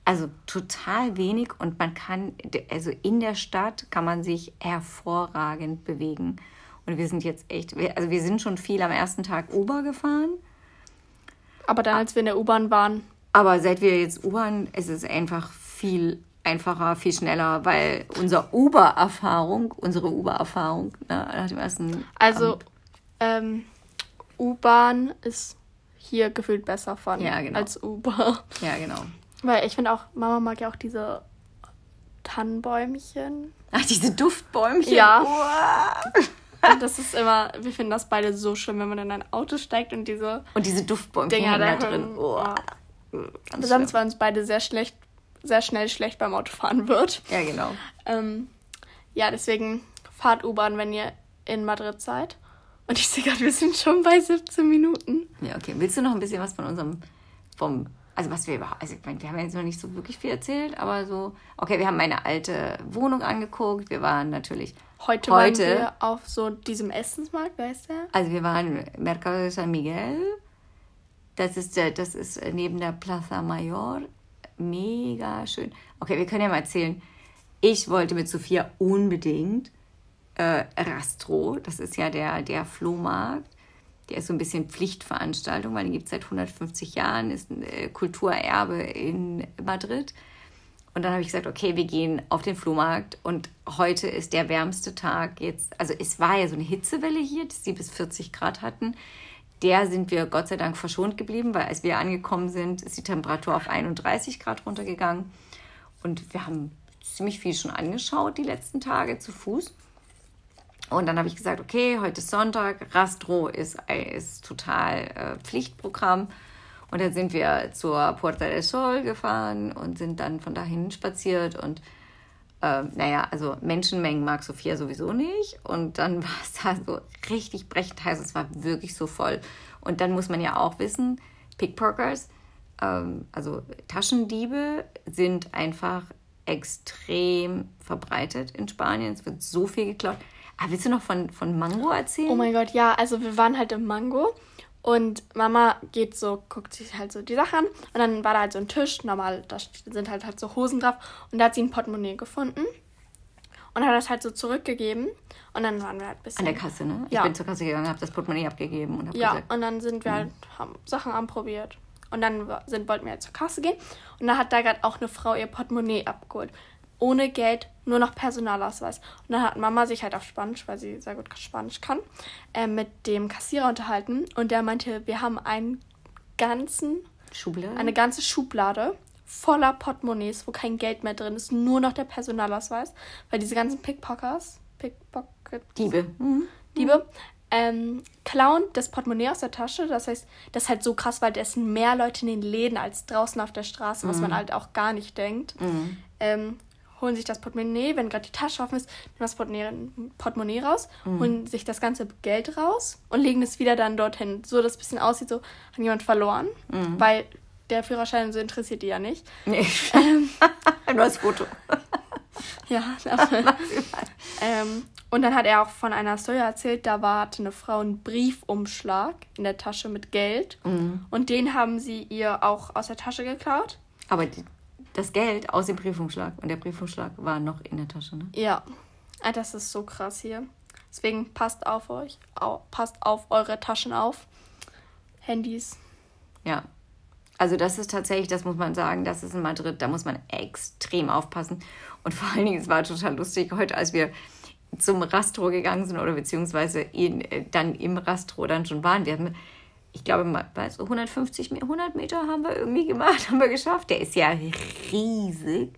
Also 0.04 0.28
total 0.46 1.16
wenig 1.16 1.50
und 1.60 1.78
man 1.78 1.94
kann, 1.94 2.34
also 2.70 2.90
in 3.02 3.20
der 3.20 3.34
Stadt 3.36 3.86
kann 3.90 4.04
man 4.04 4.24
sich 4.24 4.52
hervorragend 4.58 5.84
bewegen. 5.84 6.36
Und 6.86 6.98
wir 6.98 7.06
sind 7.06 7.22
jetzt 7.22 7.44
echt, 7.48 7.76
also 7.96 8.10
wir 8.10 8.22
sind 8.22 8.42
schon 8.42 8.58
viel 8.58 8.82
am 8.82 8.90
ersten 8.90 9.22
Tag 9.22 9.52
Uber 9.52 9.82
gefahren, 9.82 10.30
Aber 11.68 11.84
dann, 11.84 11.96
als 11.96 12.16
wir 12.16 12.20
in 12.20 12.26
der 12.26 12.38
U-Bahn 12.38 12.70
waren, 12.70 13.04
aber 13.32 13.60
seit 13.60 13.80
wir 13.80 13.98
jetzt 14.00 14.24
U-Bahn, 14.24 14.68
es 14.72 14.88
ist 14.88 15.08
einfach 15.08 15.52
viel 15.52 16.22
einfacher, 16.44 16.96
viel 16.96 17.12
schneller, 17.12 17.64
weil 17.64 18.04
unsere 18.18 18.48
Uber-Erfahrung, 18.52 19.72
unsere 19.72 20.08
Uber-Erfahrung 20.10 20.92
ne, 21.08 21.28
nach 21.32 21.48
dem 21.48 21.58
ersten 21.58 22.04
also 22.18 22.58
ähm, 23.20 23.64
U-Bahn 24.38 25.14
ist 25.22 25.56
hier 26.02 26.30
gefühlt 26.30 26.64
besser 26.64 26.96
von 26.96 27.20
Ja, 27.20 27.40
genau. 27.40 27.58
als 27.58 27.82
Uber. 27.82 28.44
ja 28.60 28.76
genau. 28.76 29.00
Weil 29.42 29.66
ich 29.66 29.74
finde 29.74 29.92
auch, 29.92 30.04
Mama 30.14 30.40
mag 30.40 30.60
ja 30.60 30.68
auch 30.68 30.76
diese 30.76 31.22
Tannenbäumchen. 32.22 33.52
Ach, 33.72 33.84
diese 33.84 34.12
Duftbäumchen. 34.14 34.92
Ja. 34.94 35.24
Und 36.70 36.80
das 36.80 36.98
ist 36.98 37.14
immer, 37.14 37.52
wir 37.58 37.72
finden 37.72 37.90
das 37.90 38.08
beide 38.08 38.32
so 38.36 38.54
schlimm, 38.54 38.78
wenn 38.78 38.88
man 38.88 38.98
in 38.98 39.10
ein 39.10 39.24
Auto 39.32 39.58
steigt 39.58 39.92
und 39.92 40.04
diese 40.06 40.44
Und 40.54 40.64
diese 40.66 40.84
Duftbäumchen 40.84 41.30
Dinger 41.40 41.58
da 41.58 41.76
drin. 41.76 42.14
Ganz 42.16 43.32
Besonders 43.60 43.90
schlimm. 43.90 43.92
weil 43.94 44.04
uns 44.04 44.18
beide 44.18 44.44
sehr 44.46 44.60
schlecht, 44.60 44.96
sehr 45.42 45.60
schnell 45.62 45.88
schlecht 45.88 46.18
beim 46.18 46.34
Autofahren 46.34 46.86
wird. 46.88 47.22
Ja, 47.30 47.42
genau. 47.42 47.72
Ähm, 48.06 48.48
ja, 49.14 49.30
deswegen 49.30 49.82
fahrt 50.16 50.44
U-Bahn, 50.44 50.78
wenn 50.78 50.92
ihr 50.92 51.12
in 51.44 51.64
Madrid 51.64 52.00
seid. 52.00 52.36
Und 52.92 52.98
ich 52.98 53.08
sehe 53.08 53.24
gerade, 53.24 53.40
wir 53.40 53.52
sind 53.52 53.74
schon 53.74 54.02
bei 54.02 54.20
17 54.20 54.68
Minuten. 54.68 55.26
Ja, 55.40 55.56
okay. 55.56 55.74
Willst 55.78 55.96
du 55.96 56.02
noch 56.02 56.12
ein 56.12 56.20
bisschen 56.20 56.42
was 56.42 56.52
von 56.52 56.66
unserem, 56.66 56.98
vom, 57.56 57.86
also 58.14 58.30
was 58.30 58.46
wir 58.46 58.56
überhaupt, 58.56 58.82
also 58.82 58.96
ich 58.96 59.00
meine, 59.06 59.18
wir 59.22 59.30
haben 59.30 59.38
ja 59.38 59.44
jetzt 59.44 59.54
noch 59.54 59.62
nicht 59.62 59.80
so 59.80 59.94
wirklich 59.94 60.18
viel 60.18 60.28
erzählt, 60.28 60.76
aber 60.76 61.06
so, 61.06 61.34
okay, 61.56 61.78
wir 61.78 61.86
haben 61.86 61.96
meine 61.96 62.26
alte 62.26 62.76
Wohnung 62.90 63.22
angeguckt, 63.22 63.88
wir 63.88 64.02
waren 64.02 64.28
natürlich, 64.28 64.74
Heute, 65.06 65.32
Heute? 65.32 65.62
waren 65.62 65.78
wir 65.78 65.92
auf 66.00 66.28
so 66.28 66.50
diesem 66.50 66.90
Essensmarkt, 66.90 67.52
wer 67.56 67.70
ist 67.70 67.88
der? 67.88 68.08
also 68.12 68.30
wir 68.30 68.42
waren 68.42 68.76
im 68.76 69.02
Mercado 69.02 69.38
de 69.38 69.48
San 69.48 69.70
Miguel, 69.70 70.20
das 71.36 71.56
ist, 71.56 71.74
der, 71.78 71.92
das 71.92 72.14
ist 72.14 72.42
neben 72.52 72.78
der 72.78 72.92
Plaza 72.92 73.40
Mayor, 73.40 74.02
mega 74.58 75.46
schön. 75.46 75.72
Okay, 75.98 76.18
wir 76.18 76.26
können 76.26 76.42
ja 76.42 76.48
mal 76.50 76.56
erzählen, 76.56 77.00
ich 77.62 77.88
wollte 77.88 78.14
mit 78.14 78.28
Sophia 78.28 78.70
unbedingt 78.76 79.70
äh, 80.34 80.64
Rastro, 80.76 81.58
das 81.62 81.80
ist 81.80 81.96
ja 81.96 82.10
der, 82.10 82.42
der 82.42 82.64
Flohmarkt, 82.64 83.48
der 84.08 84.18
ist 84.18 84.26
so 84.26 84.34
ein 84.34 84.38
bisschen 84.38 84.68
Pflichtveranstaltung, 84.68 85.74
weil 85.74 85.84
den 85.84 85.92
gibt 85.92 86.04
es 86.04 86.10
seit 86.10 86.24
150 86.24 86.94
Jahren, 86.94 87.30
ist 87.30 87.50
ein 87.50 87.62
äh, 87.62 87.88
Kulturerbe 87.88 88.82
in 88.82 89.46
Madrid. 89.62 90.12
Und 90.94 91.02
dann 91.02 91.12
habe 91.12 91.22
ich 91.22 91.28
gesagt, 91.28 91.46
okay, 91.46 91.76
wir 91.76 91.84
gehen 91.84 92.20
auf 92.28 92.42
den 92.42 92.54
Flohmarkt 92.54 93.18
und 93.22 93.48
heute 93.78 94.08
ist 94.08 94.34
der 94.34 94.50
wärmste 94.50 94.94
Tag 94.94 95.40
jetzt. 95.40 95.78
Also 95.80 95.94
es 95.98 96.20
war 96.20 96.36
ja 96.36 96.48
so 96.48 96.54
eine 96.54 96.64
Hitzewelle 96.64 97.20
hier, 97.20 97.46
dass 97.46 97.64
sie 97.64 97.72
bis 97.72 97.90
40 97.90 98.32
Grad 98.32 98.60
hatten. 98.60 98.94
Der 99.62 99.86
sind 99.86 100.10
wir 100.10 100.26
Gott 100.26 100.48
sei 100.48 100.56
Dank 100.56 100.76
verschont 100.76 101.16
geblieben, 101.16 101.54
weil 101.54 101.64
als 101.64 101.82
wir 101.82 101.96
angekommen 101.96 102.50
sind, 102.50 102.82
ist 102.82 102.98
die 102.98 103.04
Temperatur 103.04 103.56
auf 103.56 103.68
31 103.68 104.40
Grad 104.40 104.66
runtergegangen. 104.66 105.30
Und 106.02 106.34
wir 106.34 106.46
haben 106.46 106.72
ziemlich 107.02 107.40
viel 107.40 107.54
schon 107.54 107.70
angeschaut 107.70 108.36
die 108.36 108.42
letzten 108.42 108.80
Tage 108.80 109.18
zu 109.18 109.32
Fuß. 109.32 109.72
Und 110.92 111.06
dann 111.06 111.18
habe 111.18 111.28
ich 111.28 111.36
gesagt, 111.36 111.60
okay, 111.60 111.98
heute 112.00 112.20
ist 112.20 112.30
Sonntag, 112.30 112.94
Rastro 112.94 113.48
ist, 113.48 113.76
ist 113.88 114.44
total 114.44 114.98
äh, 115.14 115.38
Pflichtprogramm. 115.42 116.28
Und 116.90 117.00
dann 117.00 117.12
sind 117.12 117.32
wir 117.32 117.70
zur 117.72 118.12
Puerta 118.20 118.46
del 118.46 118.62
Sol 118.62 119.02
gefahren 119.02 119.72
und 119.72 119.96
sind 119.96 120.20
dann 120.20 120.40
von 120.40 120.54
dahin 120.54 120.90
spaziert. 120.90 121.56
Und 121.56 121.80
äh, 122.60 122.82
naja, 122.94 123.26
also 123.30 123.56
Menschenmengen 123.62 124.24
mag 124.24 124.44
Sophia 124.44 124.76
sowieso 124.76 125.12
nicht. 125.12 125.58
Und 125.64 125.98
dann 125.98 126.22
war 126.22 126.30
es 126.42 126.52
da 126.62 126.76
so 126.86 127.00
richtig 127.30 127.68
brechend 127.68 128.04
heiß. 128.04 128.20
Es 128.20 128.34
war 128.34 128.46
wirklich 128.54 128.94
so 128.94 129.06
voll. 129.06 129.40
Und 129.80 130.00
dann 130.00 130.12
muss 130.12 130.28
man 130.28 130.40
ja 130.40 130.56
auch 130.58 130.78
wissen, 130.78 131.20
Pickpockers, 131.58 132.28
ähm, 132.80 133.26
also 133.32 133.62
Taschendiebe, 133.88 134.84
sind 135.06 135.54
einfach 135.54 136.04
extrem 136.44 137.68
verbreitet 137.80 138.50
in 138.52 138.68
Spanien. 138.68 139.12
Es 139.12 139.24
wird 139.24 139.42
so 139.42 139.66
viel 139.66 139.86
geklaut. 139.86 140.16
Ah, 140.58 140.66
willst 140.68 140.86
du 140.86 140.90
noch 140.90 141.02
von, 141.02 141.30
von 141.30 141.58
Mango 141.58 141.90
erzählen? 141.90 142.30
Oh 142.30 142.34
mein 142.34 142.52
Gott, 142.52 142.70
ja, 142.70 142.94
also 142.94 143.20
wir 143.20 143.36
waren 143.36 143.58
halt 143.58 143.72
im 143.72 143.84
Mango 143.84 144.34
und 144.82 145.22
Mama 145.34 145.76
geht 145.92 146.16
so, 146.16 146.42
guckt 146.48 146.74
sich 146.74 146.96
halt 146.98 147.12
so 147.12 147.22
die 147.22 147.34
Sachen 147.34 147.60
an 147.60 147.64
und 147.66 147.98
dann 147.98 148.24
war 148.24 148.34
da 148.34 148.40
halt 148.40 148.52
so 148.52 148.58
ein 148.58 148.68
Tisch, 148.68 149.04
normal, 149.04 149.42
da 149.48 149.56
sind 149.86 150.08
halt 150.10 150.24
halt 150.24 150.38
so 150.38 150.54
Hosen 150.54 150.80
drauf 150.80 150.94
und 151.30 151.38
da 151.38 151.46
hat 151.46 151.54
sie 151.54 151.62
ein 151.62 151.70
Portemonnaie 151.70 152.16
gefunden 152.16 152.64
und 153.74 153.84
hat 153.84 153.94
das 153.94 154.10
halt 154.10 154.22
so 154.22 154.30
zurückgegeben 154.30 155.08
und 155.54 155.62
dann 155.62 155.82
waren 155.82 155.98
wir 155.98 156.06
halt 156.08 156.18
ein 156.18 156.22
bisschen... 156.22 156.46
An 156.46 156.52
der 156.52 156.60
Kasse, 156.60 156.84
ne? 156.84 157.06
Ja. 157.10 157.20
Ich 157.20 157.24
bin 157.24 157.34
zur 157.34 157.46
Kasse 157.46 157.64
gegangen, 157.64 157.88
habe 157.88 157.98
das 157.98 158.10
Portemonnaie 158.10 158.46
abgegeben 158.46 158.98
und 158.98 159.08
habe 159.08 159.18
Ja, 159.18 159.30
gesagt, 159.30 159.52
und 159.52 159.60
dann 159.60 159.80
sind 159.80 160.04
wir 160.04 160.12
halt, 160.12 160.30
haben 160.58 160.74
Sachen 160.84 161.12
anprobiert. 161.12 161.76
Und 162.10 162.20
dann 162.20 162.46
sind, 162.66 162.88
wollten 162.88 163.06
wir 163.06 163.12
halt 163.12 163.22
zur 163.22 163.32
Kasse 163.32 163.62
gehen. 163.62 163.76
Und 164.20 164.26
da 164.26 164.36
hat 164.36 164.52
da 164.52 164.60
gerade 164.60 164.84
auch 164.84 164.98
eine 164.98 165.08
Frau 165.08 165.34
ihr 165.34 165.46
Portemonnaie 165.46 166.04
abgeholt. 166.04 166.50
Ohne 166.98 167.30
Geld, 167.30 167.68
nur 167.84 167.98
noch 167.98 168.14
Personalausweis. 168.14 168.98
Und 168.98 169.30
dann 169.30 169.42
hat 169.42 169.56
Mama 169.56 169.86
sich 169.86 170.02
halt 170.02 170.14
auf 170.14 170.22
Spanisch, 170.22 170.66
weil 170.66 170.78
sie 170.78 171.00
sehr 171.00 171.14
gut 171.14 171.28
Spanisch 171.36 171.80
kann, 171.80 171.98
äh, 172.54 172.66
mit 172.66 173.06
dem 173.06 173.28
Kassierer 173.28 173.68
unterhalten. 173.68 174.26
Und 174.36 174.50
der 174.50 174.62
meinte, 174.62 175.06
wir 175.06 175.20
haben 175.20 175.38
einen 175.38 175.80
ganzen, 176.38 176.98
Schublade. 177.32 177.76
eine 177.76 177.92
ganze 177.92 178.22
Schublade 178.22 178.96
voller 179.24 179.72
Portemonnaies, 179.72 180.46
wo 180.46 180.52
kein 180.52 180.76
Geld 180.76 181.04
mehr 181.04 181.14
drin 181.14 181.34
ist, 181.34 181.52
nur 181.52 181.80
noch 181.80 181.92
der 181.92 182.04
Personalausweis. 182.04 182.92
Weil 183.30 183.38
diese 183.38 183.54
ganzen 183.54 183.80
Pickpockers, 183.80 184.58
Pickpocket, 184.78 185.62
Diebe. 185.78 186.06
Mhm. 186.18 186.44
Diebe, 186.76 187.06
ähm, 187.50 188.02
klauen 188.24 188.62
das 188.72 188.90
Portemonnaie 188.90 189.28
aus 189.28 189.40
der 189.40 189.50
Tasche. 189.50 189.86
Das 189.86 190.08
heißt, 190.08 190.26
das 190.52 190.64
ist 190.64 190.68
halt 190.68 190.82
so 190.82 190.94
krass, 190.94 191.20
weil 191.20 191.36
es 191.36 191.52
sind 191.52 191.70
mehr 191.70 191.96
Leute 191.96 192.22
in 192.22 192.28
den 192.28 192.42
Läden 192.42 192.78
als 192.78 193.04
draußen 193.06 193.40
auf 193.40 193.52
der 193.52 193.62
Straße, 193.62 194.08
was 194.08 194.20
man 194.20 194.34
halt 194.34 194.52
auch 194.52 194.72
gar 194.72 194.92
nicht 194.92 195.18
denkt. 195.18 195.54
Ähm, 196.18 196.58
holen 197.02 197.14
sich 197.16 197.24
das 197.26 197.40
Portemonnaie, 197.40 197.96
wenn 197.96 198.08
gerade 198.08 198.24
die 198.24 198.32
Tasche 198.32 198.62
offen 198.62 198.76
ist, 198.76 198.86
nehmen 198.86 199.18
das 199.18 199.34
Portemonnaie, 199.34 199.72
Portemonnaie 200.16 200.60
raus, 200.60 200.88
Mhm. 201.04 201.18
holen 201.20 201.46
sich 201.46 201.64
das 201.64 201.80
ganze 201.80 202.06
Geld 202.22 202.56
raus 202.56 202.98
und 203.10 203.20
legen 203.20 203.42
es 203.42 203.58
wieder 203.58 203.76
dann 203.76 203.96
dorthin, 203.98 204.42
so 204.44 204.62
dass 204.62 204.72
es 204.72 204.76
ein 204.76 204.80
bisschen 204.80 204.98
aussieht, 204.98 205.28
so 205.28 205.36
hat 205.36 205.78
jemand 205.78 206.02
verloren, 206.02 206.46
Mhm. 206.68 206.98
weil 206.98 207.24
der 207.70 207.82
Führerschein 207.82 208.32
so 208.32 208.38
interessiert 208.38 208.82
die 208.82 208.86
ja 208.88 208.98
nicht. 208.98 209.26
Nee. 209.46 209.66
Ähm. 209.94 210.30
Nur 210.86 210.94
das 211.04 211.18
Foto. 211.18 211.44
Ja, 212.68 212.82
aber, 213.10 213.56
ähm, 214.40 214.84
und 215.10 215.22
dann 215.22 215.34
hat 215.34 215.44
er 215.46 215.62
auch 215.62 215.68
von 215.68 215.92
einer 215.92 216.16
Story 216.16 216.38
erzählt, 216.38 216.86
da 216.86 217.02
war 217.02 217.20
hatte 217.22 217.42
eine 217.42 217.52
Frau 217.52 217.80
einen 217.80 218.02
Briefumschlag 218.02 219.14
in 219.36 219.44
der 219.44 219.56
Tasche 219.58 219.88
mit 219.88 220.10
Geld 220.12 220.58
Mhm. 220.64 221.04
und 221.10 221.28
den 221.28 221.54
haben 221.54 221.78
sie 221.78 222.02
ihr 222.04 222.42
auch 222.42 222.74
aus 222.74 222.86
der 222.88 222.96
Tasche 222.96 223.24
geklaut. 223.24 223.78
Aber 224.08 224.26
die, 224.26 224.44
das 224.94 225.12
Geld 225.12 225.50
aus 225.50 225.66
dem 225.66 225.76
Briefumschlag 225.76 226.34
und 226.42 226.48
der 226.48 226.56
Briefumschlag 226.56 227.12
war 227.16 227.40
noch 227.40 227.60
in 227.62 227.76
der 227.76 227.88
Tasche, 227.88 228.16
ne? 228.16 228.28
Ja, 228.34 228.62
Ah, 229.22 229.30
das 229.32 229.54
ist 229.54 229.70
so 229.70 229.84
krass 229.84 230.20
hier. 230.20 230.42
Deswegen 230.90 231.32
passt 231.32 231.66
auf 231.66 231.90
euch, 231.90 232.18
au, 232.34 232.62
passt 232.70 232.96
auf 233.00 233.26
eure 233.30 233.60
Taschen 233.60 233.92
auf. 233.92 234.26
Handys. 235.20 235.78
Ja. 236.44 236.64
Also 237.38 237.56
das 237.56 237.78
ist 237.78 237.90
tatsächlich, 237.90 238.28
das 238.28 238.44
muss 238.44 238.56
man 238.56 238.74
sagen, 238.74 239.04
das 239.04 239.22
ist 239.22 239.34
in 239.34 239.42
Madrid, 239.42 239.80
da 239.80 239.88
muss 239.88 240.04
man 240.04 240.18
extrem 240.28 241.08
aufpassen. 241.08 241.60
Und 242.04 242.12
vor 242.12 242.28
allen 242.34 242.44
Dingen, 242.44 242.60
es 242.60 242.68
war 242.68 242.82
total 242.82 243.16
lustig 243.16 243.52
heute, 243.52 243.76
als 243.76 243.92
wir 243.92 244.10
zum 244.78 245.02
Rastro 245.02 245.50
gegangen 245.50 245.86
sind 245.86 245.98
oder 245.98 246.12
beziehungsweise 246.12 246.80
in, 246.80 247.20
äh, 247.20 247.44
dann 247.50 247.74
im 247.74 247.98
Rastro 247.98 248.46
dann 248.46 248.66
schon 248.66 248.82
waren. 248.84 249.06
Wir 249.06 249.14
haben, 249.14 249.34
ich 249.92 250.04
glaube, 250.04 250.24
mal, 250.24 250.46
du, 250.54 250.82
150, 250.82 251.50
Me- 251.50 251.62
100 251.62 251.94
Meter 251.94 252.16
haben 252.26 252.42
wir 252.42 252.56
irgendwie 252.56 252.86
gemacht, 252.86 253.28
haben 253.30 253.40
wir 253.40 253.48
geschafft. 253.48 253.90
Der 253.90 254.00
ist 254.00 254.14
ja 254.14 254.32
riesig. 254.90 255.70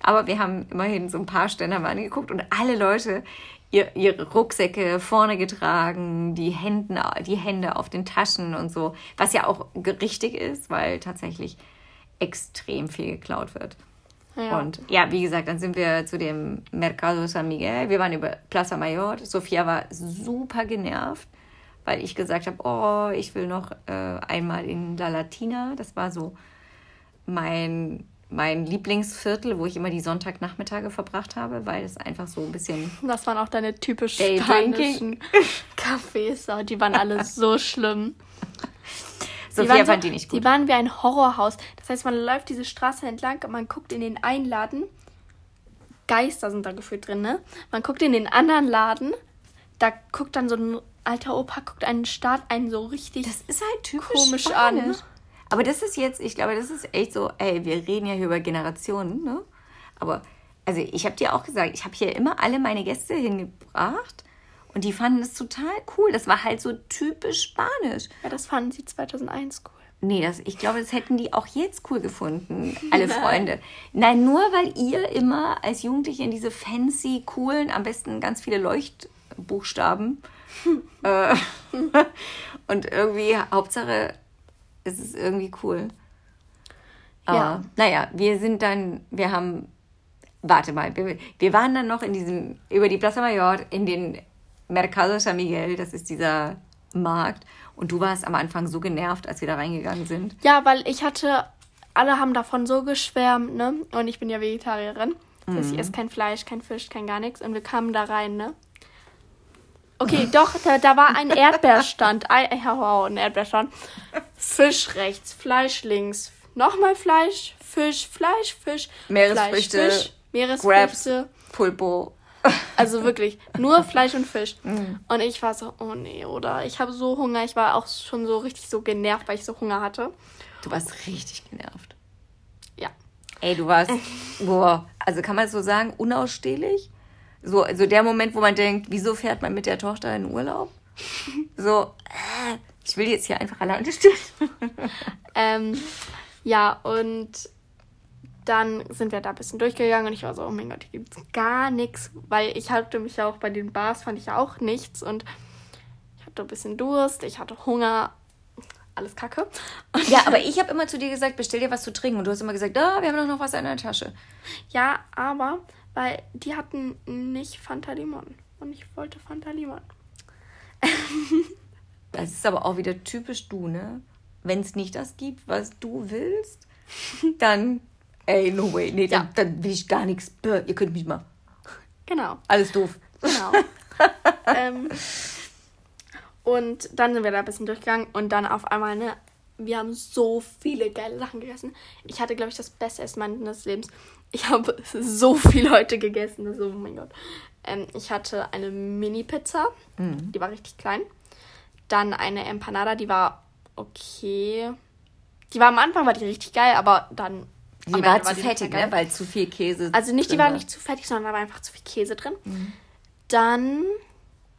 Aber 0.00 0.26
wir 0.26 0.38
haben 0.38 0.66
immerhin 0.70 1.08
so 1.08 1.18
ein 1.18 1.26
paar 1.26 1.48
Stände 1.48 1.74
haben 1.76 1.82
wir 1.82 1.88
angeguckt 1.88 2.30
und 2.30 2.44
alle 2.56 2.76
Leute 2.76 3.24
ihr, 3.70 3.94
ihre 3.96 4.30
Rucksäcke 4.30 5.00
vorne 5.00 5.36
getragen, 5.36 6.34
die, 6.34 6.50
Händen, 6.50 6.98
die 7.26 7.34
Hände 7.36 7.76
auf 7.76 7.90
den 7.90 8.04
Taschen 8.04 8.54
und 8.54 8.70
so. 8.70 8.94
Was 9.16 9.32
ja 9.32 9.46
auch 9.46 9.66
richtig 9.74 10.34
ist, 10.34 10.70
weil 10.70 11.00
tatsächlich 11.00 11.56
extrem 12.20 12.88
viel 12.88 13.12
geklaut 13.12 13.54
wird. 13.54 13.76
Ja. 14.36 14.60
Und 14.60 14.80
ja, 14.88 15.10
wie 15.10 15.22
gesagt, 15.22 15.48
dann 15.48 15.58
sind 15.58 15.74
wir 15.74 16.06
zu 16.06 16.16
dem 16.16 16.62
Mercado 16.70 17.26
San 17.26 17.48
Miguel. 17.48 17.88
Wir 17.88 17.98
waren 17.98 18.12
über 18.12 18.36
Plaza 18.50 18.76
Mayor. 18.76 19.16
Sophia 19.24 19.66
war 19.66 19.84
super 19.90 20.64
genervt, 20.64 21.26
weil 21.88 22.04
ich 22.04 22.14
gesagt 22.14 22.46
habe, 22.46 22.58
oh, 22.64 23.10
ich 23.16 23.34
will 23.34 23.46
noch 23.46 23.70
äh, 23.86 23.92
einmal 24.28 24.66
in 24.66 24.98
La 24.98 25.08
Latina. 25.08 25.72
Das 25.74 25.96
war 25.96 26.10
so 26.10 26.36
mein, 27.24 28.06
mein 28.28 28.66
Lieblingsviertel, 28.66 29.58
wo 29.58 29.64
ich 29.64 29.74
immer 29.74 29.88
die 29.88 30.00
Sonntagnachmittage 30.00 30.90
verbracht 30.90 31.34
habe, 31.34 31.64
weil 31.64 31.82
es 31.84 31.96
einfach 31.96 32.28
so 32.28 32.42
ein 32.42 32.52
bisschen 32.52 32.90
Das 33.00 33.26
waren 33.26 33.38
auch 33.38 33.48
deine 33.48 33.74
typisch 33.74 34.18
Day 34.18 34.38
spanischen 34.38 35.18
Cafés. 35.78 36.54
Oh, 36.54 36.62
die 36.62 36.78
waren 36.78 36.94
alle 36.94 37.24
so 37.24 37.56
schlimm. 37.56 38.16
Sophia 39.48 39.76
waren 39.76 39.86
fand 39.86 40.04
die 40.04 40.10
nicht 40.10 40.28
gut. 40.28 40.40
Die 40.40 40.44
waren 40.44 40.68
wie 40.68 40.74
ein 40.74 41.02
Horrorhaus. 41.02 41.56
Das 41.76 41.88
heißt, 41.88 42.04
man 42.04 42.14
läuft 42.14 42.50
diese 42.50 42.66
Straße 42.66 43.06
entlang 43.06 43.42
und 43.44 43.50
man 43.50 43.66
guckt 43.66 43.94
in 43.94 44.02
den 44.02 44.22
einen 44.22 44.44
Laden. 44.44 44.84
Geister 46.06 46.50
sind 46.50 46.66
da 46.66 46.72
gefühlt 46.72 47.08
drin, 47.08 47.22
ne? 47.22 47.40
Man 47.72 47.82
guckt 47.82 48.02
in 48.02 48.12
den 48.12 48.26
anderen 48.26 48.68
Laden. 48.68 49.14
Da 49.78 49.90
guckt 50.12 50.36
dann 50.36 50.50
so 50.50 50.56
ein 50.56 50.80
alter 51.08 51.36
Opa, 51.36 51.60
guckt 51.64 51.84
einen 51.84 52.04
Staat 52.04 52.42
einen 52.50 52.70
so 52.70 52.86
richtig. 52.86 53.24
Das 53.26 53.42
ist 53.46 53.62
halt 53.62 53.82
typisch 53.82 54.08
komisch 54.14 54.44
Spanisch. 54.44 54.98
an. 54.98 55.04
Aber 55.50 55.62
das 55.62 55.82
ist 55.82 55.96
jetzt, 55.96 56.20
ich 56.20 56.34
glaube, 56.34 56.54
das 56.54 56.70
ist 56.70 56.94
echt 56.94 57.12
so, 57.12 57.30
ey, 57.38 57.64
wir 57.64 57.88
reden 57.88 58.06
ja 58.06 58.14
hier 58.14 58.26
über 58.26 58.40
Generationen, 58.40 59.24
ne? 59.24 59.42
Aber, 59.98 60.22
also 60.66 60.80
ich 60.80 61.06
habe 61.06 61.16
dir 61.16 61.34
auch 61.34 61.44
gesagt, 61.44 61.70
ich 61.74 61.84
habe 61.84 61.94
hier 61.94 62.14
immer 62.14 62.42
alle 62.42 62.58
meine 62.58 62.84
Gäste 62.84 63.14
hingebracht 63.14 64.24
und 64.74 64.84
die 64.84 64.92
fanden 64.92 65.20
das 65.20 65.32
total 65.32 65.72
cool. 65.96 66.12
Das 66.12 66.26
war 66.26 66.44
halt 66.44 66.60
so 66.60 66.74
typisch 66.90 67.42
Spanisch. 67.42 68.10
ja, 68.22 68.28
das 68.28 68.46
fanden 68.46 68.72
sie 68.72 68.84
2001 68.84 69.62
cool. 69.64 69.72
Nee, 70.00 70.20
das, 70.20 70.38
ich 70.40 70.58
glaube, 70.58 70.78
das 70.78 70.92
hätten 70.92 71.16
die 71.16 71.32
auch 71.32 71.46
jetzt 71.46 71.90
cool 71.90 72.00
gefunden, 72.00 72.76
alle 72.92 73.08
Freunde. 73.08 73.58
Nein, 73.94 74.24
nur 74.24 74.40
weil 74.40 74.78
ihr 74.78 75.08
immer 75.08 75.64
als 75.64 75.82
Jugendliche 75.82 76.22
in 76.22 76.30
diese 76.30 76.50
fancy, 76.50 77.22
coolen, 77.24 77.70
am 77.70 77.82
besten 77.82 78.20
ganz 78.20 78.42
viele 78.42 78.58
Leuchtbuchstaben 78.58 80.22
äh, 81.02 81.34
und 82.66 82.90
irgendwie, 82.90 83.36
Hauptsache, 83.52 84.14
es 84.84 84.98
ist 84.98 85.16
irgendwie 85.16 85.50
cool. 85.62 85.88
Ja. 87.26 87.32
Aber, 87.34 87.64
naja, 87.76 88.08
wir 88.12 88.38
sind 88.38 88.62
dann, 88.62 89.00
wir 89.10 89.30
haben, 89.30 89.68
warte 90.42 90.72
mal, 90.72 90.94
wir, 90.96 91.18
wir 91.38 91.52
waren 91.52 91.74
dann 91.74 91.86
noch 91.86 92.02
in 92.02 92.12
diesem, 92.12 92.58
über 92.70 92.88
die 92.88 92.98
Plaza 92.98 93.20
Mayor 93.20 93.58
in 93.70 93.86
den 93.86 94.18
Mercado 94.68 95.18
San 95.18 95.36
Miguel, 95.36 95.76
das 95.76 95.92
ist 95.92 96.10
dieser 96.10 96.56
Markt. 96.94 97.44
Und 97.76 97.92
du 97.92 98.00
warst 98.00 98.26
am 98.26 98.34
Anfang 98.34 98.66
so 98.66 98.80
genervt, 98.80 99.28
als 99.28 99.40
wir 99.40 99.48
da 99.48 99.54
reingegangen 99.54 100.06
sind. 100.06 100.36
Ja, 100.42 100.64
weil 100.64 100.86
ich 100.88 101.04
hatte, 101.04 101.46
alle 101.94 102.18
haben 102.18 102.34
davon 102.34 102.66
so 102.66 102.82
geschwärmt, 102.82 103.54
ne? 103.54 103.74
Und 103.92 104.08
ich 104.08 104.18
bin 104.18 104.28
ja 104.30 104.40
Vegetarierin. 104.40 105.14
Das 105.46 105.56
heißt, 105.56 105.72
ich 105.72 105.78
esse 105.78 105.92
kein 105.92 106.10
Fleisch, 106.10 106.44
kein 106.44 106.60
Fisch, 106.60 106.90
kein 106.90 107.06
gar 107.06 107.20
nichts. 107.20 107.40
Und 107.40 107.54
wir 107.54 107.62
kamen 107.62 107.92
da 107.94 108.04
rein, 108.04 108.36
ne? 108.36 108.52
Okay, 109.98 110.28
doch, 110.30 110.54
da, 110.62 110.78
da 110.78 110.96
war 110.96 111.16
ein 111.16 111.30
Erdbeerstand. 111.30 112.30
Ein, 112.30 112.50
wow, 112.64 113.06
ein 113.06 113.16
Erdbeerstand. 113.16 113.72
Fisch 114.36 114.94
rechts, 114.94 115.32
Fleisch 115.32 115.82
links. 115.82 116.32
Nochmal 116.54 116.94
Fleisch, 116.94 117.54
Fisch, 117.64 118.06
Fleisch, 118.06 118.56
Fisch. 118.62 118.88
Meeresfrüchte, 119.08 119.78
Fleisch, 119.78 119.94
Fisch, 119.94 120.12
Grabs, 120.32 120.64
Meeresfrüchte. 120.64 121.28
Pulpo. 121.52 122.12
Also 122.76 123.02
wirklich, 123.02 123.38
nur 123.58 123.82
Fleisch 123.82 124.14
und 124.14 124.26
Fisch. 124.26 124.56
Mhm. 124.64 125.00
Und 125.08 125.20
ich 125.20 125.42
war 125.42 125.54
so, 125.54 125.74
oh 125.78 125.94
nee, 125.94 126.24
oder? 126.24 126.64
Ich 126.64 126.78
habe 126.78 126.92
so 126.92 127.16
Hunger. 127.16 127.44
Ich 127.44 127.56
war 127.56 127.74
auch 127.74 127.86
schon 127.86 128.26
so 128.26 128.38
richtig 128.38 128.68
so 128.68 128.82
genervt, 128.82 129.26
weil 129.26 129.36
ich 129.36 129.44
so 129.44 129.58
Hunger 129.60 129.80
hatte. 129.80 130.12
Du 130.62 130.70
warst 130.70 131.06
richtig 131.06 131.48
genervt. 131.50 131.96
Ja. 132.78 132.90
Ey, 133.40 133.54
du 133.54 133.66
warst, 133.66 133.90
boah, 134.40 134.88
also 134.98 135.22
kann 135.22 135.36
man 135.36 135.48
so 135.48 135.62
sagen, 135.62 135.94
unausstehlich? 135.96 136.90
So, 137.48 137.62
also 137.62 137.86
der 137.86 138.02
Moment, 138.02 138.34
wo 138.34 138.40
man 138.40 138.54
denkt, 138.54 138.88
wieso 138.90 139.14
fährt 139.14 139.40
man 139.40 139.54
mit 139.54 139.64
der 139.64 139.78
Tochter 139.78 140.14
in 140.14 140.30
Urlaub? 140.30 140.70
So, 141.56 141.94
äh, 142.04 142.56
ich 142.84 142.96
will 142.96 143.08
jetzt 143.08 143.26
hier 143.26 143.40
einfach 143.40 143.60
alleine 143.60 143.90
stehen. 143.90 144.12
Ähm, 145.34 145.80
ja, 146.42 146.80
und 146.82 147.30
dann 148.44 148.82
sind 148.90 149.12
wir 149.12 149.20
da 149.20 149.30
ein 149.30 149.36
bisschen 149.36 149.60
durchgegangen 149.60 150.08
und 150.08 150.12
ich 150.12 150.24
war 150.24 150.34
so, 150.34 150.44
oh 150.44 150.50
mein 150.50 150.68
Gott, 150.68 150.84
hier 150.90 150.98
gibt's 150.98 151.16
gar 151.32 151.70
nichts, 151.70 152.10
weil 152.28 152.58
ich 152.58 152.72
hatte 152.72 152.98
mich 152.98 153.18
ja 153.18 153.28
auch 153.28 153.36
bei 153.36 153.48
den 153.48 153.72
Bars, 153.72 154.02
fand 154.02 154.18
ich 154.18 154.26
ja 154.26 154.36
auch 154.36 154.58
nichts 154.58 155.00
und 155.00 155.24
ich 156.18 156.26
hatte 156.26 156.42
ein 156.42 156.48
bisschen 156.48 156.76
Durst, 156.76 157.22
ich 157.22 157.38
hatte 157.38 157.66
Hunger, 157.66 158.12
alles 158.96 159.14
kacke. 159.14 159.46
Und 159.92 160.08
Ja, 160.08 160.22
aber 160.26 160.40
ich 160.40 160.58
habe 160.58 160.72
immer 160.72 160.88
zu 160.88 160.98
dir 160.98 161.10
gesagt, 161.10 161.36
bestell 161.36 161.60
dir 161.60 161.70
was 161.70 161.84
zu 161.84 161.92
trinken. 161.92 162.18
Und 162.18 162.26
du 162.26 162.32
hast 162.32 162.40
immer 162.40 162.52
gesagt, 162.52 162.76
ah, 162.76 163.00
wir 163.00 163.08
haben 163.08 163.16
doch 163.16 163.26
noch 163.26 163.40
was 163.40 163.54
in 163.54 163.64
der 163.64 163.76
Tasche. 163.76 164.12
ja, 164.70 164.98
aber, 165.14 165.60
weil 165.98 166.22
die 166.32 166.54
hatten 166.54 166.94
nicht 167.06 167.58
Fanta 167.58 167.90
Limon 167.90 168.36
und 168.60 168.72
ich 168.72 168.84
wollte 168.96 169.18
Fanta 169.18 169.50
Limon. 169.50 169.80
Das 172.12 172.30
ist 172.30 172.46
aber 172.46 172.64
auch 172.64 172.78
wieder 172.78 173.04
typisch 173.04 173.48
du, 173.48 173.68
ne? 173.68 174.00
Wenn 174.42 174.60
es 174.60 174.74
nicht 174.74 174.94
das 174.94 175.16
gibt, 175.18 175.46
was 175.46 175.70
du 175.78 176.08
willst, 176.08 176.66
dann, 177.38 177.80
ey, 178.24 178.50
no 178.50 178.72
way. 178.72 178.90
Nee, 178.92 179.08
dann, 179.08 179.26
Ja. 179.26 179.32
dann 179.34 179.62
will 179.62 179.72
ich 179.72 179.86
gar 179.86 180.06
nichts. 180.06 180.32
Ihr 180.42 180.74
könnt 180.74 180.94
mich 180.94 181.04
mal. 181.04 181.22
Genau. 182.06 182.38
Alles 182.48 182.72
doof. 182.72 182.98
Genau. 183.20 183.52
ähm, 184.46 184.88
und 186.44 186.88
dann 186.94 187.12
sind 187.12 187.24
wir 187.24 187.30
da 187.30 187.40
ein 187.40 187.44
bisschen 187.44 187.66
durchgegangen 187.66 188.06
und 188.14 188.30
dann 188.30 188.46
auf 188.46 188.64
einmal, 188.68 188.96
ne, 188.96 189.16
wir 189.58 189.76
haben 189.76 189.92
so 189.92 190.42
viele 190.60 190.90
geile 190.90 191.18
Sachen 191.18 191.40
gegessen. 191.40 191.74
Ich 192.04 192.20
hatte, 192.20 192.36
glaube 192.36 192.50
ich, 192.50 192.56
das 192.56 192.70
beste 192.70 193.02
Essen 193.02 193.18
meines 193.18 193.66
Lebens. 193.66 193.88
Ich 194.30 194.48
habe 194.48 194.76
so 195.00 195.34
viel 195.34 195.70
heute 195.70 195.98
gegessen. 195.98 196.46
Ist, 196.46 196.60
oh 196.60 196.68
mein 196.70 196.96
Gott. 196.96 197.10
Ähm, 197.64 197.86
ich 197.94 198.10
hatte 198.10 198.52
eine 198.52 198.70
Mini-Pizza, 198.70 199.68
die 199.98 200.40
war 200.40 200.50
richtig 200.50 200.76
klein. 200.76 201.00
Dann 201.88 202.12
eine 202.12 202.44
Empanada, 202.44 202.94
die 202.94 203.08
war 203.08 203.42
okay. 203.76 204.70
Die 205.54 205.60
war 205.60 205.68
am 205.68 205.78
Anfang 205.78 206.04
war 206.06 206.12
die 206.12 206.24
richtig 206.26 206.52
geil, 206.52 206.74
aber 206.76 207.08
dann. 207.10 207.46
Die 207.86 207.92
war 207.94 208.16
Ende 208.16 208.22
zu 208.28 208.34
mehr 208.34 208.44
fettig, 208.44 208.70
ne? 208.72 208.86
Weil 208.90 209.08
zu 209.08 209.24
viel 209.24 209.46
Käse. 209.48 209.88
Also 209.92 210.14
nicht, 210.14 210.30
die 210.30 210.36
drin 210.36 210.44
war 210.44 210.50
nicht 210.50 210.68
zu 210.70 210.78
fettig, 210.78 211.06
sondern 211.08 211.24
da 211.24 211.32
war 211.32 211.40
einfach 211.40 211.60
zu 211.60 211.72
viel 211.72 211.80
Käse 211.84 212.16
drin. 212.16 212.34
Dann 213.28 213.84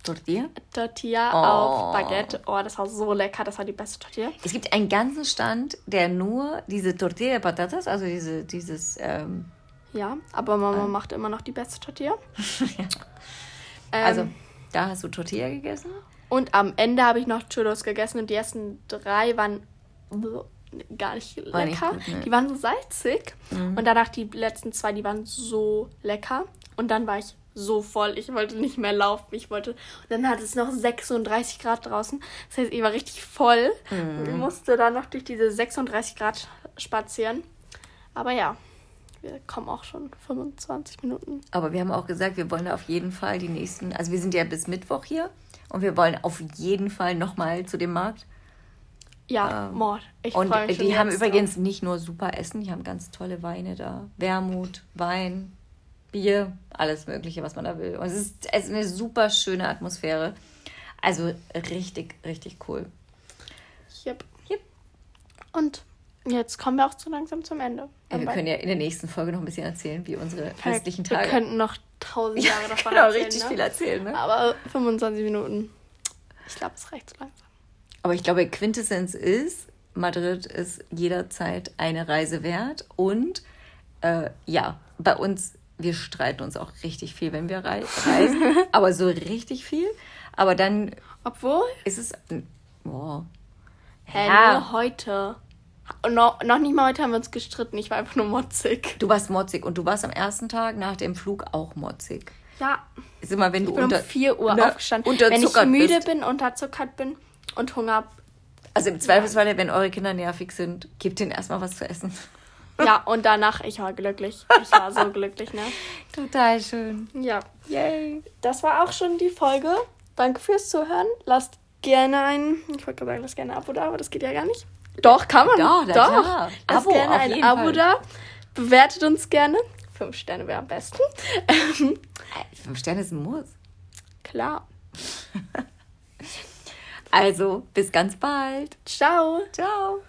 Tortilla? 0.03 0.45
Tortilla 0.73 1.31
Oh. 1.33 1.35
auf 1.35 1.93
Baguette. 1.93 2.41
Oh, 2.47 2.59
das 2.63 2.77
war 2.79 2.87
so 2.87 3.13
lecker. 3.13 3.43
Das 3.43 3.57
war 3.59 3.65
die 3.65 3.71
beste 3.73 3.99
Tortilla. 3.99 4.31
Es 4.43 4.51
gibt 4.51 4.73
einen 4.73 4.89
ganzen 4.89 5.25
Stand, 5.25 5.77
der 5.85 6.07
nur 6.09 6.63
diese 6.67 6.95
Tortilla 6.95 7.33
de 7.33 7.39
Patatas, 7.39 7.87
also 7.87 8.05
diese, 8.05 8.43
dieses, 8.45 8.97
ähm, 8.99 9.45
Ja, 9.93 10.17
aber 10.31 10.57
Mama 10.57 10.87
macht 10.87 11.11
immer 11.11 11.29
noch 11.29 11.41
die 11.41 11.51
beste 11.51 11.79
Tortilla. 11.79 12.13
Ähm, 13.91 14.05
also 14.05 14.27
da 14.71 14.85
hast 14.89 15.03
du 15.03 15.07
Tortilla 15.07 15.49
gegessen. 15.49 15.89
Und 16.29 16.53
am 16.53 16.73
Ende 16.75 17.03
habe 17.03 17.19
ich 17.19 17.25
noch 17.25 17.41
Churros 17.49 17.83
gegessen 17.83 18.19
und 18.19 18.29
die 18.29 18.35
ersten 18.35 18.79
drei 18.87 19.35
waren. 19.35 19.65
gar 20.95 21.15
nicht 21.15 21.37
War 21.51 21.65
nicht 21.65 21.81
lecker. 21.81 21.93
gut, 21.95 22.07
ne. 22.07 22.19
Die 22.23 22.31
waren 22.31 22.47
so 22.49 22.53
salzig. 22.55 23.33
Mhm. 23.49 23.77
Und 23.77 23.85
danach 23.85 24.09
die 24.09 24.25
letzten 24.25 24.71
zwei, 24.73 24.93
die 24.93 25.03
waren 25.03 25.25
so 25.25 25.89
lecker. 26.03 26.45
Und 26.75 26.89
dann 26.89 27.07
war 27.07 27.17
ich 27.17 27.35
so 27.55 27.81
voll. 27.81 28.17
Ich 28.17 28.31
wollte 28.31 28.57
nicht 28.57 28.77
mehr 28.77 28.93
laufen. 28.93 29.33
Ich 29.33 29.49
wollte. 29.49 29.71
Und 29.71 29.77
dann 30.09 30.29
hat 30.29 30.39
es 30.39 30.53
noch 30.53 30.69
36 30.71 31.57
Grad 31.57 31.87
draußen. 31.87 32.21
Das 32.49 32.59
heißt, 32.59 32.71
ich 32.71 32.83
war 32.83 32.91
richtig 32.91 33.23
voll. 33.23 33.71
Mhm. 33.89 34.19
Und 34.19 34.27
ich 34.27 34.35
musste 34.35 34.77
dann 34.77 34.93
noch 34.93 35.07
durch 35.07 35.23
diese 35.23 35.51
36 35.51 36.15
Grad 36.15 36.47
spazieren. 36.77 37.43
Aber 38.13 38.31
ja, 38.31 38.55
wir 39.21 39.39
kommen 39.47 39.69
auch 39.69 39.83
schon 39.83 40.09
25 40.27 41.03
Minuten. 41.03 41.41
Aber 41.51 41.71
wir 41.71 41.81
haben 41.81 41.91
auch 41.91 42.07
gesagt, 42.07 42.37
wir 42.37 42.49
wollen 42.51 42.67
auf 42.67 42.83
jeden 42.83 43.11
Fall 43.11 43.39
die 43.39 43.49
nächsten, 43.49 43.93
also 43.93 44.11
wir 44.11 44.19
sind 44.19 44.33
ja 44.33 44.43
bis 44.43 44.67
Mittwoch 44.67 45.05
hier 45.05 45.29
und 45.69 45.81
wir 45.81 45.97
wollen 45.97 46.17
auf 46.21 46.41
jeden 46.55 46.89
Fall 46.89 47.15
nochmal 47.15 47.65
zu 47.65 47.77
dem 47.77 47.93
Markt. 47.93 48.25
Ja, 49.27 49.69
Mord. 49.71 50.01
Ich 50.23 50.33
und 50.33 50.49
mich 50.49 50.79
die 50.79 50.97
haben 50.97 51.11
übrigens 51.11 51.55
nicht 51.55 51.83
nur 51.83 51.99
super 51.99 52.37
Essen, 52.37 52.61
die 52.61 52.71
haben 52.71 52.83
ganz 52.83 53.11
tolle 53.11 53.43
Weine 53.43 53.75
da. 53.75 54.09
Wermut, 54.17 54.83
Wein, 54.95 55.55
Bier, 56.11 56.57
alles 56.71 57.05
Mögliche, 57.05 57.43
was 57.43 57.55
man 57.55 57.65
da 57.65 57.77
will. 57.77 57.97
Und 57.97 58.07
es 58.07 58.13
ist, 58.13 58.47
es 58.51 58.65
ist 58.65 58.73
eine 58.73 58.87
super 58.87 59.29
schöne 59.29 59.67
Atmosphäre. 59.67 60.33
Also 61.01 61.31
richtig, 61.53 62.15
richtig 62.25 62.57
cool. 62.67 62.87
Yep. 64.05 64.23
Yep. 64.49 64.61
Und 65.53 65.83
jetzt 66.27 66.57
kommen 66.57 66.77
wir 66.77 66.85
auch 66.85 66.97
so 66.97 67.09
langsam 67.09 67.43
zum 67.43 67.59
Ende. 67.59 67.89
Ja, 68.11 68.19
wir 68.19 68.27
können 68.27 68.47
ja 68.47 68.55
in 68.55 68.67
der 68.67 68.75
nächsten 68.75 69.07
Folge 69.07 69.31
noch 69.31 69.39
ein 69.39 69.45
bisschen 69.45 69.65
erzählen, 69.65 70.05
wie 70.07 70.15
unsere 70.15 70.51
festlichen 70.55 71.07
Wir 71.09 71.17
Tage. 71.17 71.29
könnten 71.29 71.57
noch 71.57 71.77
tausend 71.99 72.43
Jahre 72.43 72.67
davon 72.69 72.91
genau, 72.91 73.05
erzählen. 73.05 73.23
richtig 73.25 73.43
ne? 73.43 73.49
viel 73.49 73.59
erzählen. 73.59 74.03
Ne? 74.03 74.15
Aber 74.17 74.55
25 74.71 75.23
Minuten. 75.23 75.69
Ich 76.47 76.55
glaube, 76.55 76.73
es 76.75 76.91
reicht 76.91 77.09
so 77.11 77.15
langsam. 77.19 77.47
Aber 78.01 78.13
ich 78.13 78.23
glaube, 78.23 78.47
Quintessenz 78.47 79.13
ist, 79.13 79.67
Madrid 79.93 80.45
ist 80.45 80.83
jederzeit 80.91 81.71
eine 81.77 82.07
Reise 82.07 82.43
wert. 82.43 82.85
Und 82.95 83.43
äh, 84.01 84.29
ja, 84.45 84.79
bei 84.97 85.15
uns, 85.15 85.53
wir 85.77 85.93
streiten 85.93 86.41
uns 86.43 86.57
auch 86.57 86.71
richtig 86.83 87.13
viel, 87.13 87.31
wenn 87.33 87.49
wir 87.49 87.59
rei 87.65 87.83
reisen. 88.05 88.41
aber 88.71 88.93
so 88.93 89.07
richtig 89.07 89.65
viel. 89.65 89.87
Aber 90.35 90.55
dann 90.55 90.95
Obwohl, 91.23 91.63
ist 91.83 91.97
es. 91.97 92.13
Boah. 92.85 93.25
hä, 94.05 94.27
Ja. 94.27 94.53
nur 94.53 94.71
heute. 94.71 95.35
Und 96.01 96.13
noch, 96.13 96.41
nicht 96.43 96.75
mal 96.75 96.89
heute 96.89 97.03
haben 97.03 97.11
wir 97.11 97.17
uns 97.17 97.31
gestritten. 97.31 97.77
Ich 97.77 97.89
war 97.89 97.97
einfach 97.97 98.15
nur 98.15 98.25
motzig. 98.25 98.95
Du 98.99 99.09
warst 99.09 99.29
motzig 99.29 99.65
und 99.65 99.77
du 99.77 99.85
warst 99.85 100.05
am 100.05 100.11
ersten 100.11 100.49
Tag 100.49 100.77
nach 100.77 100.95
dem 100.95 101.15
Flug 101.15 101.45
auch 101.51 101.75
motzig. 101.75 102.31
Ja, 102.59 102.79
Ist 103.21 103.31
immer, 103.31 103.53
wenn 103.53 103.63
du 103.65 103.71
ich 103.71 103.75
bin 103.75 103.83
unter. 103.85 103.97
um 103.99 104.03
4 104.03 104.39
Uhr 104.39 104.53
ne, 104.53 104.67
aufgestanden. 104.67 105.19
Wenn 105.19 105.43
ich 105.43 105.65
müde 105.65 105.95
bist. 105.95 106.07
bin, 106.07 106.23
unterzuckert 106.23 106.95
bin 106.97 107.15
und 107.55 107.75
Hunger 107.75 107.93
hab. 107.95 108.15
Also 108.73 108.89
im 108.89 108.99
Zweifelsfall, 108.99 109.57
wenn 109.57 109.69
eure 109.69 109.89
Kinder 109.89 110.13
nervig 110.13 110.51
sind, 110.51 110.87
gebt 110.99 111.19
denen 111.19 111.31
erstmal 111.31 111.61
was 111.61 111.77
zu 111.77 111.89
essen. 111.89 112.13
Ja, 112.81 113.03
und 113.03 113.25
danach, 113.25 113.59
ich 113.59 113.79
war 113.79 113.91
glücklich. 113.91 114.45
Ich 114.61 114.71
war 114.71 114.89
so 114.93 115.11
glücklich, 115.11 115.51
ne? 115.51 115.63
Total 116.15 116.61
schön. 116.61 117.09
Ja. 117.13 117.41
Yay. 117.67 118.23
Das 118.39 118.63
war 118.63 118.85
auch 118.85 118.93
schon 118.93 119.17
die 119.17 119.27
Folge. 119.27 119.69
Danke 120.15 120.39
fürs 120.39 120.69
Zuhören. 120.69 121.07
Lasst 121.25 121.59
gerne 121.81 122.21
ein, 122.23 122.55
ich 122.77 122.87
wollte 122.87 123.03
gerade 123.03 123.11
sagen, 123.11 123.21
lasst 123.21 123.35
gerne 123.35 123.51
ein 123.51 123.57
Abo 123.57 123.73
da, 123.73 123.87
aber 123.87 123.97
das 123.97 124.09
geht 124.09 124.23
ja 124.23 124.31
gar 124.31 124.45
nicht. 124.45 124.65
Doch, 125.01 125.27
kann 125.27 125.47
man. 125.47 125.57
Doch, 125.57 125.85
Doch. 125.85 125.93
klar. 125.93 126.51
Lasst 126.69 126.87
Abo, 126.87 126.91
gerne 126.91 127.15
auf 127.15 127.19
ein 127.21 127.29
jeden 127.31 127.43
Abo 127.43 127.63
Fall. 127.63 127.73
da. 127.73 127.95
Bewertet 128.53 129.03
uns 129.03 129.29
gerne. 129.29 129.57
Fünf 129.97 130.15
Sterne 130.15 130.47
wäre 130.47 130.59
am 130.59 130.67
besten. 130.67 130.99
Fünf 132.63 132.79
Sterne 132.79 133.01
ist 133.01 133.11
ein 133.11 133.23
Muss. 133.23 133.45
Klar. 134.23 134.67
Also, 137.11 137.63
bis 137.73 137.91
ganz 137.91 138.15
bald. 138.15 138.77
Ciao. 138.85 139.41
Ciao. 139.51 140.03